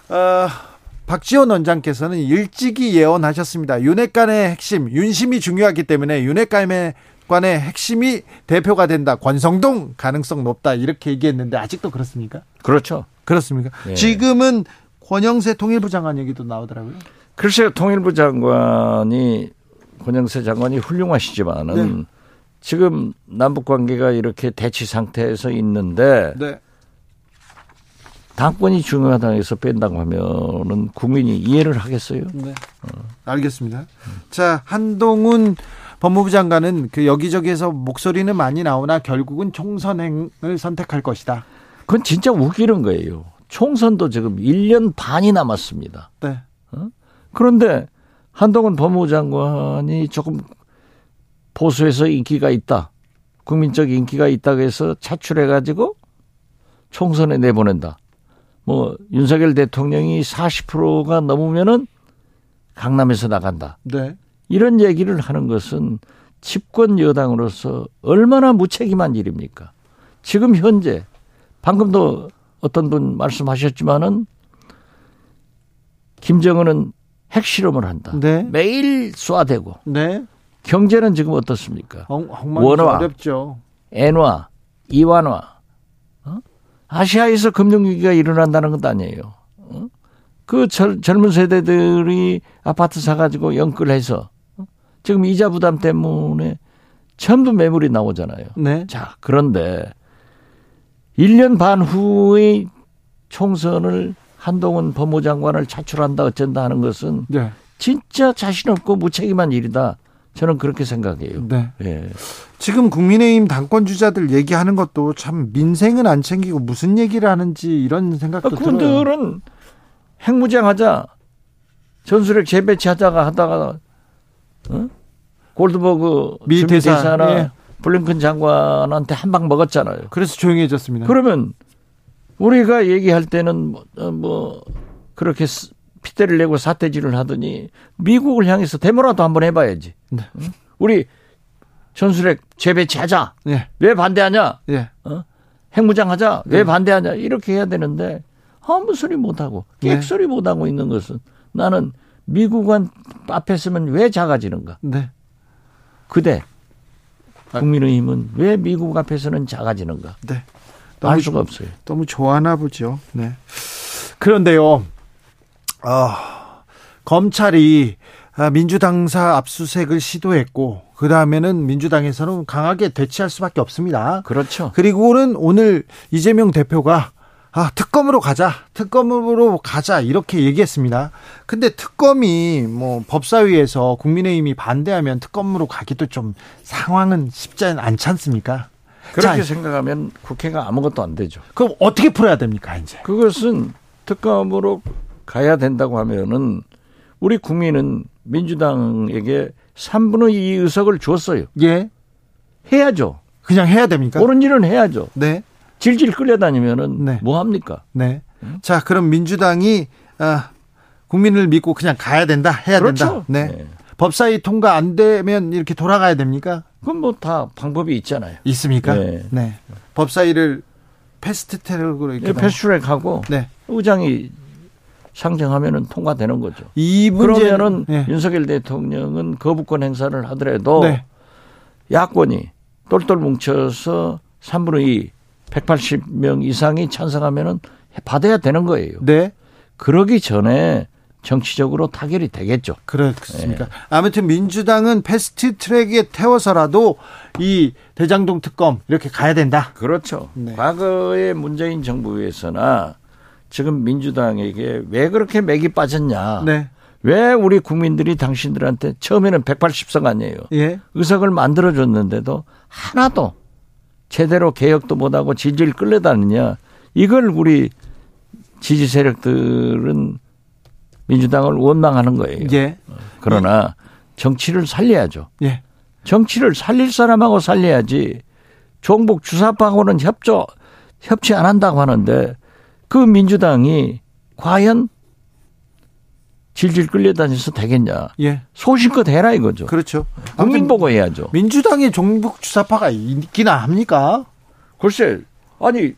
어. 0.10 0.48
박지원 1.08 1.50
원장께서는 1.52 2.18
일찍이 2.18 2.94
예언하셨습니다. 2.98 3.82
윤핵관의 3.82 4.50
핵심, 4.50 4.92
윤심이 4.92 5.40
중요하기 5.40 5.84
때문에 5.84 6.24
윤핵관의 6.24 6.96
관의 7.28 7.60
핵심이 7.60 8.22
대표가 8.46 8.88
된다. 8.88 9.16
권성동 9.16 9.96
가능성 9.98 10.44
높다. 10.44 10.74
이렇게 10.74 11.12
얘기했는데 11.12 11.58
아직도 11.58 11.90
그렇습니까? 11.90 12.42
그렇죠. 12.64 13.06
그렇습니까? 13.26 13.70
네. 13.86 13.94
지금은 13.94 14.66
권영세 15.02 15.54
통일부 15.56 15.90
장관 15.90 16.18
얘기도 16.18 16.44
나오더라고요. 16.44 16.94
글쎄요. 17.36 17.70
통일부 17.72 18.14
장관이 18.14 19.50
권영세 20.04 20.44
장관이 20.44 20.78
훌륭하시지만은 20.80 21.98
네. 22.00 22.04
지금 22.62 23.14
남북 23.26 23.66
관계가 23.66 24.12
이렇게 24.12 24.50
대치 24.50 24.86
상태에서 24.86 25.52
있는데 25.52 26.34
네. 26.38 26.60
당권이 28.36 28.84
중요하다 28.84 29.30
해서 29.30 29.56
뺀다고 29.56 30.00
하면은 30.00 30.90
국민이 30.90 31.38
이해를 31.38 31.78
하겠어요? 31.78 32.22
네. 32.34 32.52
어. 32.84 33.04
알겠습니다. 33.26 33.88
자, 34.30 34.62
한동훈 34.64 35.56
법무부 36.00 36.30
장관은 36.30 36.90
그 36.92 37.06
여기저기에서 37.06 37.72
목소리는 37.72 38.36
많이 38.36 38.64
나오나 38.64 39.00
결국은 39.00 39.52
총선행을 39.52 40.58
선택할 40.58 41.02
것이다. 41.02 41.46
그건 41.82 42.04
진짜 42.04 42.32
웃기는 42.32 42.82
거예요. 42.84 43.26
총선도 43.48 44.10
지금 44.10 44.36
1년 44.38 44.94
반이 44.96 45.32
남았습니다. 45.32 46.12
네. 46.20 46.40
어? 46.72 46.90
그런데 47.34 47.88
한동훈 48.32 48.76
법무부 48.76 49.08
장관이 49.08 50.10
조금 50.10 50.40
보수에서 51.54 52.08
인기가 52.08 52.50
있다. 52.50 52.92
국민적 53.44 53.90
인기가 53.90 54.28
있다고 54.28 54.62
해서 54.62 54.96
차출해가지고 55.00 55.96
총선에 56.92 57.38
내보낸다. 57.38 57.98
뭐 58.64 58.96
윤석열 59.14 59.54
대통령이 59.56 60.22
40%가 60.22 61.22
넘으면은 61.22 61.88
강남에서 62.76 63.28
나간다. 63.30 63.78
네. 63.84 64.16
이런 64.50 64.80
얘기를 64.80 65.20
하는 65.20 65.48
것은 65.48 66.00
집권 66.42 67.00
여당으로서 67.00 67.88
얼마나 68.02 68.54
무책임한 68.54 69.16
일입니까? 69.16 69.72
지금 70.22 70.56
현재 70.56 71.06
방금도 71.62 72.30
어떤 72.62 72.90
분 72.90 73.18
말씀하셨지만은 73.18 74.26
김정은은 76.22 76.94
핵실험을 77.32 77.86
한다. 77.86 78.14
네. 78.20 78.44
매일 78.44 79.12
쏴대고. 79.12 79.80
네. 79.86 80.26
경제는 80.64 81.16
지금 81.16 81.34
어떻습니까? 81.34 82.06
원화, 82.10 82.98
어렵죠. 82.98 83.60
엔화, 83.92 84.50
이완화, 84.90 85.58
아시아에서 86.88 87.52
금융위기가 87.52 88.12
일어난다는 88.12 88.72
것도 88.72 88.88
아니에요. 88.88 89.34
어? 89.58 89.88
그 90.46 90.68
젊, 90.68 91.02
젊은 91.02 91.32
세대들이 91.32 92.42
아파트 92.64 93.02
사가지고 93.02 93.56
연끌해서 93.56 94.18
어? 94.18 94.30
지금 95.08 95.24
이자 95.24 95.48
부담 95.48 95.80
때문에 95.80 96.60
전부 97.16 97.54
매물이 97.54 97.92
나오잖아요. 97.92 98.46
네. 98.58 98.86
자, 98.88 99.16
그런데 99.22 99.90
1년 101.18 101.58
반 101.58 101.82
후의 101.82 102.68
총선을 103.30 104.16
한동훈 104.36 104.92
법무장관을 104.92 105.66
차출한다 105.66 106.26
어쩐다 106.26 106.62
하는 106.62 106.82
것은 106.82 107.26
네. 107.30 107.52
진짜 107.78 108.34
자신 108.34 108.70
없고 108.72 108.98
무책임한 108.98 109.54
일이다. 109.54 109.96
저는 110.34 110.58
그렇게 110.58 110.84
생각해요. 110.84 111.48
네. 111.48 111.72
예. 111.86 112.10
지금 112.60 112.90
국민의힘 112.90 113.48
당권 113.48 113.86
주자들 113.86 114.32
얘기하는 114.32 114.76
것도 114.76 115.14
참 115.14 115.52
민생은 115.54 116.06
안 116.06 116.22
챙기고 116.22 116.60
무슨 116.60 116.98
얘기를 116.98 117.30
하는지 117.30 117.82
이런 117.82 118.18
생각도 118.18 118.50
아, 118.50 118.50
들어요. 118.50 118.78
그분들은 118.78 119.42
핵무장하자, 120.24 121.06
전술핵 122.04 122.46
재배치하자가 122.46 123.26
하다가 123.28 123.80
어? 124.70 124.88
골드버그 125.54 126.38
미 126.48 126.66
대사, 126.68 127.18
나 127.18 127.32
예. 127.40 127.52
블링컨 127.82 128.20
장관한테 128.20 129.16
한 129.16 129.32
방 129.32 129.48
먹었잖아요. 129.48 130.08
그래서 130.10 130.36
조용해졌습니다. 130.36 131.08
그러면 131.08 131.54
우리가 132.38 132.88
얘기할 132.88 133.26
때는 133.26 133.56
뭐, 133.72 133.86
어, 133.98 134.12
뭐 134.12 134.62
그렇게 135.16 135.46
핏대를 136.04 136.38
내고 136.38 136.58
사태질을 136.58 137.16
하더니 137.16 137.70
미국을 137.98 138.46
향해서 138.48 138.78
데모라도 138.78 139.24
한번 139.24 139.44
해봐야지. 139.44 139.94
네. 140.12 140.24
우리 140.78 141.06
전술핵 141.96 142.42
재배치하자. 142.58 143.34
네. 143.46 143.68
왜 143.80 143.96
반대하냐? 143.96 144.60
네. 144.68 144.90
어? 145.04 145.24
핵무장하자. 145.76 146.44
왜 146.46 146.60
네. 146.60 146.64
반대하냐? 146.64 147.16
이렇게 147.16 147.54
해야 147.54 147.66
되는데 147.66 148.24
아무 148.62 148.94
소리 148.94 149.16
못하고 149.16 149.66
객소리 149.80 150.24
네. 150.24 150.28
못하고 150.28 150.68
있는 150.68 150.90
것은 150.90 151.20
나는 151.52 151.92
미국은 152.28 152.90
앞에 153.30 153.58
서면 153.58 153.88
왜 153.88 154.10
작아지는가? 154.10 154.78
네. 154.82 155.10
그대 156.10 156.44
국민의힘은 157.52 158.32
왜 158.36 158.58
미국 158.58 158.96
앞에서는 158.98 159.48
작아지는가? 159.48 160.18
네. 160.28 160.44
알 161.02 161.22
수가 161.22 161.40
없어요. 161.40 161.70
너무 161.86 162.06
좋아하나 162.06 162.56
보죠. 162.56 163.00
네. 163.14 163.34
그런데요. 164.20 164.86
어, 165.84 166.10
검찰이 167.06 167.96
아, 168.36 168.50
민주당사 168.50 169.38
압수색을 169.38 170.00
시도했고 170.00 170.84
그 170.96 171.08
다음에는 171.08 171.66
민주당에서는 171.66 172.46
강하게 172.46 172.90
대치할 172.90 173.30
수밖에 173.30 173.62
없습니다. 173.62 174.22
그렇죠. 174.26 174.72
그리고는 174.76 175.36
오늘 175.36 175.84
이재명 176.12 176.52
대표가 176.52 177.12
아, 177.58 177.72
특검으로 177.74 178.20
가자. 178.20 178.52
특검으로 178.76 179.58
가자. 179.58 180.00
이렇게 180.00 180.44
얘기했습니다. 180.44 181.10
근데 181.48 181.72
특검이 181.72 182.68
뭐 182.70 183.04
법사위에서 183.08 183.98
국민의힘이 184.00 184.54
반대하면 184.54 185.20
특검으로 185.20 185.66
가기도 185.66 186.06
좀 186.06 186.36
상황은 186.62 187.30
쉽지 187.32 187.66
않지 187.66 188.10
않습니까? 188.10 188.70
그렇게 189.12 189.38
자, 189.38 189.44
생각하면 189.44 190.12
국회가 190.22 190.68
아무것도 190.68 191.02
안 191.02 191.16
되죠. 191.16 191.42
그럼 191.56 191.74
어떻게 191.80 192.10
풀어야 192.10 192.38
됩니까, 192.38 192.78
이제? 192.78 193.00
그것은 193.02 193.74
특검으로 194.06 194.84
가야 195.26 195.56
된다고 195.56 195.98
하면은 195.98 196.62
우리 197.20 197.40
국민은 197.40 198.04
민주당에게 198.22 199.50
3분의 199.76 200.32
2 200.32 200.38
의석을 200.58 201.00
줬어요. 201.00 201.46
예. 201.64 201.90
해야죠. 202.72 203.20
그냥 203.42 203.68
해야 203.68 203.88
됩니까? 203.88 204.20
옳은 204.20 204.44
일은 204.44 204.64
해야죠. 204.64 205.08
네. 205.16 205.42
질질 205.80 206.12
끌려다니면은 206.12 207.06
네. 207.06 207.20
뭐 207.22 207.40
합니까? 207.40 207.84
네. 207.92 208.22
응? 208.44 208.60
자, 208.62 208.80
그럼 208.84 209.10
민주당이 209.10 209.88
아, 210.20 210.50
국민을 211.08 211.48
믿고 211.48 211.74
그냥 211.74 211.96
가야 211.98 212.26
된다, 212.26 212.52
해야 212.52 212.80
그렇죠. 212.80 213.06
된다. 213.06 213.26
네. 213.28 213.46
네. 213.48 213.66
법사위 213.98 214.42
통과 214.42 214.76
안 214.76 214.96
되면 214.96 215.54
이렇게 215.54 215.74
돌아가야 215.74 216.16
됩니까? 216.16 216.64
그건 216.82 216.98
뭐 216.98 217.14
다 217.20 217.48
방법이 217.56 217.96
있잖아요. 217.98 218.38
있습니까? 218.44 218.94
네. 218.96 219.24
네. 219.32 219.56
법사위를 219.96 220.62
패스트 221.22 221.60
트랙으로 221.60 222.14
이렇게 222.14 222.34
네, 222.34 222.40
패스트 222.40 222.62
트랙하고 222.68 223.24
네. 223.30 223.50
의장이 223.68 224.32
상정하면은 225.14 225.88
통과되는 225.88 226.40
거죠. 226.40 226.66
이 226.76 227.10
문제 227.10 227.50
그러면은 227.50 227.86
네. 227.88 228.06
윤석열 228.08 228.46
대통령은 228.46 229.40
거부권 229.40 229.82
행사를 229.82 230.30
하더라도 230.30 230.84
네. 230.84 231.06
야권이 231.92 232.50
똘똘 232.90 233.18
뭉쳐서 233.18 234.20
3분의 234.42 234.88
2, 234.88 235.12
180명 235.52 236.44
이상이 236.44 236.90
찬성하면은 236.90 237.60
받아야 238.06 238.38
되는 238.38 238.66
거예요. 238.66 239.00
네. 239.02 239.34
그러기 239.78 240.20
전에 240.20 240.88
정치적으로 241.24 241.88
타결이 241.88 242.30
되겠죠. 242.30 242.76
그렇습니까? 242.86 243.66
네. 243.66 243.72
아무튼 243.90 244.28
민주당은 244.28 245.02
패스트 245.02 245.58
트랙에 245.58 246.04
태워서라도 246.12 246.98
이 247.40 247.74
대장동 247.96 248.42
특검 248.42 248.80
이렇게 248.88 249.10
가야 249.10 249.34
된다. 249.34 249.72
그렇죠. 249.74 250.30
네. 250.34 250.56
과거의 250.56 251.34
문재인 251.34 251.84
정부에서나 251.84 252.96
지금 253.50 253.84
민주당에게 253.84 254.84
왜 254.90 255.10
그렇게 255.10 255.42
맥이 255.42 255.70
빠졌냐. 255.70 256.44
네. 256.46 256.70
왜 257.04 257.34
우리 257.34 257.60
국민들이 257.60 258.16
당신들한테 258.16 258.96
처음에는 259.00 259.44
180석 259.44 260.06
아니에요. 260.06 260.38
예. 260.54 260.80
의석을 260.94 261.30
만들어줬는데도 261.30 262.44
하나도 262.68 263.34
제대로 264.10 264.52
개혁도 264.52 264.96
못하고 264.96 265.34
질질 265.34 265.74
끌려다니냐. 265.74 266.58
이걸 266.94 267.30
우리 267.30 267.70
지지 268.60 268.88
세력들은 268.88 270.18
민주당을 271.08 271.54
원망하는 271.54 272.16
거예요. 272.16 272.48
예. 272.52 272.78
그러나 273.22 273.76
정치를 274.16 274.68
살려야죠. 274.68 275.30
예. 275.44 275.62
정치를 276.04 276.56
살릴 276.56 276.92
사람하고 276.92 277.40
살려야지 277.40 278.22
종북 278.82 279.24
주사파하고는 279.24 280.00
협조 280.00 280.46
협치 281.02 281.34
안 281.34 281.46
한다고 281.46 281.82
하는데 281.82 282.36
그 282.88 282.98
민주당이 282.98 284.02
과연 284.38 284.90
질질 286.58 286.88
끌려다녀서 286.88 287.52
되겠냐. 287.52 288.08
예. 288.22 288.42
소신껏 288.56 289.08
해라 289.08 289.32
이거죠. 289.32 289.68
그렇죠. 289.68 290.08
국민 290.38 290.68
보고 290.68 290.90
해야죠. 290.90 291.30
민주당이 291.32 291.92
종북 291.92 292.42
주사파가 292.42 292.90
있기나 292.90 293.56
합니까? 293.58 294.26
글쎄, 294.80 295.20
아니 295.60 295.94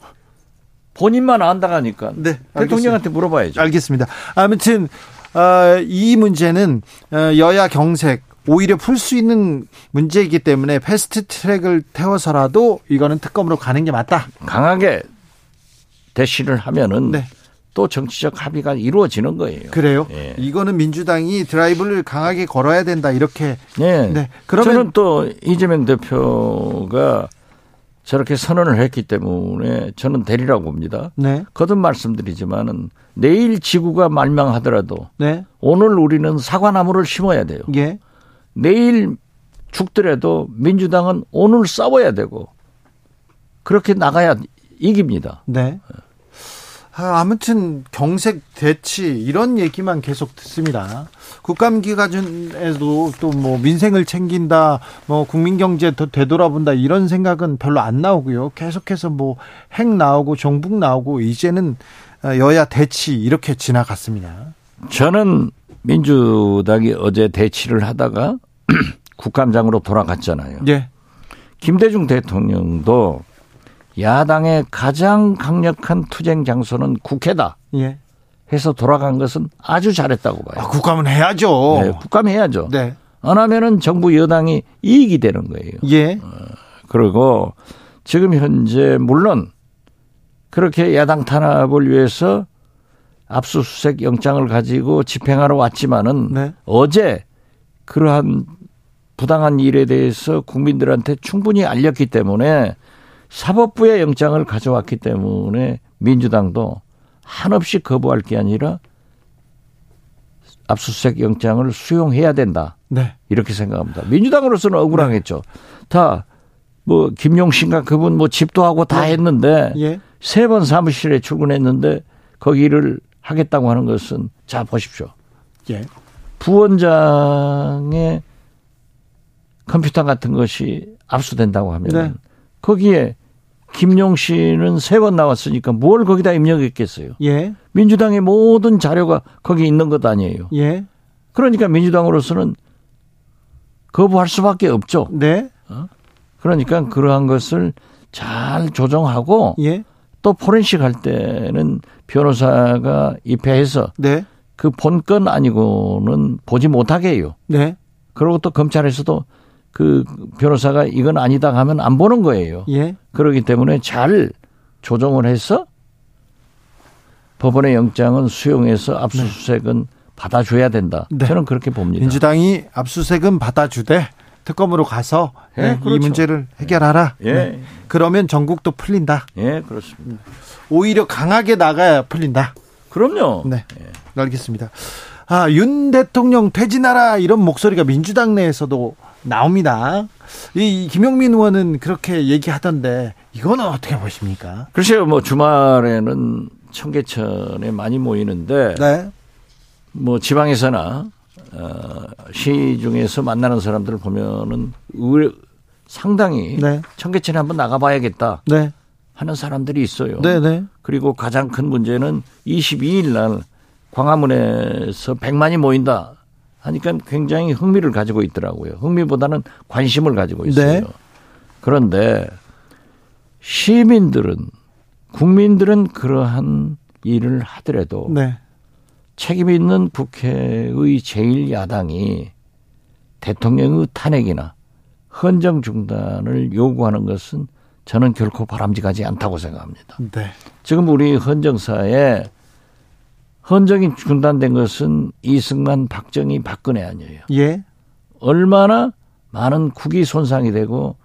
본인만 0.95 1.41
안다고 1.41 1.75
하니까 1.75 2.11
네, 2.15 2.39
대통령한테 2.53 3.09
물어봐야죠. 3.09 3.61
알겠습니다. 3.61 4.05
아무튼 4.35 4.89
어, 5.33 5.79
이 5.81 6.17
문제는 6.17 6.81
어, 7.11 7.17
여야 7.37 7.69
경색 7.69 8.23
오히려 8.45 8.75
풀 8.75 8.97
수 8.97 9.15
있는 9.15 9.65
문제이기 9.91 10.39
때문에 10.39 10.79
패스트 10.79 11.25
트랙을 11.27 11.83
태워서라도 11.93 12.81
이거는 12.89 13.19
특검으로 13.19 13.55
가는 13.55 13.85
게 13.85 13.91
맞다. 13.91 14.27
강하게 14.45 15.03
대시를 16.15 16.57
하면은 16.57 17.11
네. 17.11 17.25
또 17.79 17.87
정치적 17.87 18.45
합의가 18.45 18.73
이루어지는 18.73 19.37
거예요. 19.37 19.71
그래요? 19.71 20.05
예. 20.11 20.35
이거는 20.37 20.75
민주당이 20.75 21.45
드라이브를 21.45 22.03
강하게 22.03 22.45
걸어야 22.45 22.83
된다 22.83 23.09
이렇게. 23.09 23.57
네. 23.77 24.09
네. 24.09 24.29
그러면 24.47 24.73
저는 24.73 24.91
또 24.91 25.31
이재명 25.41 25.85
대표가 25.85 27.29
저렇게 28.03 28.35
선언을 28.35 28.81
했기 28.81 29.03
때문에 29.03 29.93
저는 29.95 30.25
대리라고 30.25 30.61
봅니다. 30.65 31.11
네. 31.15 31.45
거듭 31.53 31.77
말씀드리지만은 31.77 32.89
내일 33.13 33.61
지구가 33.61 34.09
말망하더라도 34.09 35.07
네. 35.15 35.45
오늘 35.61 35.97
우리는 35.97 36.37
사과나무를 36.37 37.05
심어야 37.05 37.45
돼요. 37.45 37.61
예. 37.77 37.97
내일 38.51 39.15
죽더라도 39.71 40.49
민주당은 40.51 41.23
오늘 41.31 41.65
싸워야 41.65 42.11
되고 42.11 42.49
그렇게 43.63 43.93
나가야 43.93 44.35
이깁니다. 44.79 45.43
네. 45.45 45.79
아, 46.95 47.19
아무튼 47.21 47.83
경색 47.91 48.41
대치 48.55 49.05
이런 49.07 49.57
얘기만 49.59 50.01
계속 50.01 50.35
듣습니다. 50.35 51.07
국감 51.41 51.81
기간에도 51.81 53.11
또 53.19 53.29
뭐 53.31 53.57
민생을 53.59 54.03
챙긴다, 54.05 54.79
뭐 55.05 55.23
국민 55.25 55.57
경제 55.57 55.95
더 55.95 56.07
되돌아본다 56.07 56.73
이런 56.73 57.07
생각은 57.07 57.57
별로 57.57 57.79
안 57.79 58.01
나오고요. 58.01 58.51
계속해서 58.55 59.09
뭐 59.11 59.37
핵 59.71 59.87
나오고 59.87 60.35
정북 60.35 60.73
나오고 60.73 61.21
이제는 61.21 61.77
여야 62.25 62.65
대치 62.65 63.13
이렇게 63.15 63.55
지나갔습니다. 63.55 64.53
저는 64.89 65.51
민주당이 65.83 66.93
어제 66.97 67.27
대치를 67.29 67.83
하다가 67.83 68.37
국감장으로 69.15 69.79
돌아갔잖아요. 69.79 70.59
예. 70.67 70.89
김대중 71.59 72.07
대통령도 72.07 73.21
야당의 74.01 74.65
가장 74.71 75.35
강력한 75.35 76.05
투쟁 76.09 76.43
장소는 76.43 76.95
국회다. 77.01 77.57
예. 77.75 77.97
해서 78.51 78.73
돌아간 78.73 79.19
것은 79.19 79.47
아주 79.61 79.93
잘했다고 79.93 80.43
봐요. 80.43 80.65
아, 80.65 80.67
국감은 80.67 81.07
해야죠. 81.07 81.79
네, 81.83 81.91
국감 81.91 82.27
해야죠. 82.27 82.69
네. 82.71 82.95
안 83.21 83.37
하면은 83.37 83.79
정부 83.79 84.15
여당이 84.15 84.63
이익이 84.81 85.19
되는 85.19 85.47
거예요. 85.47 85.73
예. 85.89 86.13
어, 86.13 86.29
그리고 86.87 87.53
지금 88.03 88.33
현재 88.33 88.97
물론 88.99 89.51
그렇게 90.49 90.95
야당 90.95 91.25
탄압을 91.25 91.89
위해서 91.89 92.47
압수수색 93.27 94.01
영장을 94.01 94.47
가지고 94.47 95.03
집행하러 95.03 95.55
왔지만은 95.55 96.33
네. 96.33 96.53
어제 96.65 97.23
그러한 97.85 98.45
부당한 99.15 99.59
일에 99.59 99.85
대해서 99.85 100.41
국민들한테 100.41 101.15
충분히 101.21 101.65
알렸기 101.65 102.07
때문에 102.07 102.75
사법부의 103.29 104.01
영장을 104.01 104.43
가져왔기 104.43 104.97
때문에 104.97 105.79
민주당도 105.99 106.81
한없이 107.23 107.79
거부할 107.79 108.21
게 108.21 108.37
아니라 108.37 108.79
압수수색 110.67 111.19
영장을 111.19 111.71
수용해야 111.71 112.33
된다. 112.33 112.77
네. 112.87 113.15
이렇게 113.29 113.53
생각합니다. 113.53 114.03
민주당으로서는 114.07 114.77
억울하겠죠. 114.77 115.41
네. 115.43 115.87
다뭐 115.89 117.11
김용신과 117.17 117.83
그분 117.83 118.17
뭐 118.17 118.27
집도 118.27 118.63
하고 118.63 118.85
다 118.85 119.01
네. 119.01 119.11
했는데 119.13 119.73
예. 119.77 119.99
세번 120.21 120.65
사무실에 120.65 121.19
출근했는데 121.19 122.03
거기를 122.39 122.99
하겠다고 123.21 123.69
하는 123.69 123.85
것은 123.85 124.29
자 124.45 124.63
보십시오. 124.63 125.07
예. 125.69 125.81
부원장의 126.39 128.21
컴퓨터 129.65 130.03
같은 130.03 130.33
것이 130.33 130.95
압수된다고 131.07 131.73
하면 131.73 131.89
네. 131.89 132.13
거기에 132.61 133.15
김용 133.79 134.17
씨는 134.17 134.79
세 134.79 134.99
번 134.99 135.15
나왔으니까 135.15 135.71
뭘 135.71 136.03
거기다 136.03 136.33
입력했겠어요? 136.33 137.13
예. 137.23 137.53
민주당의 137.71 138.19
모든 138.19 138.77
자료가 138.77 139.21
거기 139.41 139.65
있는 139.65 139.87
것 139.87 140.05
아니에요. 140.05 140.49
예. 140.53 140.83
그러니까 141.31 141.69
민주당으로서는 141.69 142.55
거부할 143.93 144.27
수밖에 144.27 144.67
없죠. 144.67 145.07
네. 145.11 145.49
어? 145.69 145.85
그러니까 146.41 146.89
그러한 146.89 147.25
것을 147.27 147.71
잘 148.11 148.69
조정하고 148.71 149.55
예. 149.61 149.85
또 150.21 150.33
포렌식 150.33 150.81
할 150.81 150.91
때는 150.91 151.79
변호사가 152.07 153.15
입회해서 153.23 153.93
네. 153.97 154.25
그 154.57 154.71
본건 154.71 155.29
아니고는 155.29 156.39
보지 156.45 156.67
못하게 156.67 157.13
해요. 157.13 157.35
네. 157.47 157.77
그리고 158.13 158.39
또 158.39 158.49
검찰에서도 158.49 159.23
그 159.71 160.03
변호사가 160.37 160.85
이건 160.85 161.17
아니다 161.17 161.55
하면 161.55 161.79
안 161.79 161.97
보는 161.97 162.21
거예요. 162.21 162.65
예. 162.69 162.95
그렇기 163.13 163.41
때문에 163.41 163.79
잘 163.81 164.31
조정을 164.81 165.25
해서 165.25 165.65
법원의 167.37 167.73
영장은 167.73 168.27
수용해서 168.27 168.97
압수수색은 168.97 169.79
네. 169.79 169.85
받아줘야 170.15 170.69
된다. 170.69 171.07
네. 171.09 171.25
저는 171.25 171.45
그렇게 171.45 171.71
봅니다. 171.71 172.01
민주당이 172.01 172.65
압수수색은 172.73 173.39
받아주되 173.39 174.09
특검으로 174.43 174.83
가서 174.83 175.31
예, 175.57 175.61
네, 175.61 175.79
그렇죠. 175.79 175.95
이 175.95 175.99
문제를 175.99 176.47
해결하라. 176.59 177.15
예. 177.23 177.33
네. 177.33 177.63
그러면 177.87 178.27
전국도 178.27 178.71
풀린다. 178.71 179.27
예, 179.37 179.61
그렇습니다. 179.61 180.21
오히려 180.69 181.05
강하게 181.05 181.55
나가야 181.55 182.03
풀린다. 182.03 182.53
그럼요. 182.89 183.43
네, 183.45 183.63
예. 183.79 183.85
알겠습니다. 184.21 184.69
아, 185.27 185.49
윤 185.51 185.91
대통령 185.91 186.51
퇴진하라 186.51 187.17
이런 187.17 187.39
목소리가 187.39 187.83
민주당 187.83 188.35
내에서도 188.35 188.95
나옵니다. 189.23 190.07
이 190.53 190.87
김용민 190.89 191.33
의원은 191.33 191.79
그렇게 191.79 192.27
얘기하던데 192.27 193.13
이거는 193.33 193.65
어떻게 193.65 193.97
보십니까? 193.97 194.67
글쎄요, 194.71 195.05
뭐 195.05 195.21
주말에는 195.21 196.49
청계천에 196.71 197.71
많이 197.71 197.97
모이는데 197.97 198.75
네. 198.79 199.11
뭐 199.91 200.19
지방에서나 200.19 201.05
어, 201.51 202.03
시중에서 202.33 203.23
만나는 203.23 203.59
사람들을 203.59 203.97
보면은 203.99 204.73
의, 204.93 205.31
상당히 205.87 206.57
네. 206.57 206.81
청계천에 206.97 207.37
한번 207.37 207.57
나가봐야겠다 207.57 208.43
네. 208.45 208.71
하는 209.13 209.35
사람들이 209.35 209.81
있어요. 209.81 210.21
네, 210.21 210.39
네. 210.39 210.63
그리고 210.81 211.13
가장 211.13 211.49
큰 211.49 211.67
문제는 211.67 212.21
22일 212.45 213.09
날 213.09 213.41
광화문에서 213.91 215.15
100만이 215.15 215.57
모인다 215.57 216.13
하니까 216.59 216.97
굉장히 217.07 217.51
흥미를 217.53 217.91
가지고 217.91 218.21
있더라고요. 218.21 218.73
흥미보다는 218.73 219.43
관심을 219.67 220.15
가지고 220.15 220.45
있어요. 220.45 220.81
네. 220.81 220.87
그런데 221.61 222.27
시민들은 223.39 224.35
국민들은 225.11 225.87
그러한 225.87 226.77
일을 227.03 227.41
하더라도 227.41 228.09
네. 228.13 228.37
책임 229.15 229.49
있는 229.49 229.89
국회의 229.89 231.01
제일 231.01 231.51
야당이 231.51 232.31
대통령의 233.21 233.87
탄핵이나 233.93 234.53
헌정 235.21 235.61
중단을 235.61 236.53
요구하는 236.53 237.05
것은 237.05 237.47
저는 237.85 238.13
결코 238.13 238.45
바람직하지 238.45 239.03
않다고 239.03 239.37
생각합니다. 239.37 239.97
네. 240.11 240.27
지금 240.63 240.87
우리 240.89 241.15
헌정사에 241.15 242.23
헌정이 243.49 243.95
중단된 243.95 244.53
것은 244.53 245.11
이승만, 245.21 245.87
박정희, 245.87 246.43
박근혜 246.43 246.83
아니에요. 246.83 247.21
예. 247.31 247.63
얼마나 248.19 248.91
많은 249.31 249.71
국위 249.71 250.05
손상이 250.05 250.51
되고 250.51 250.97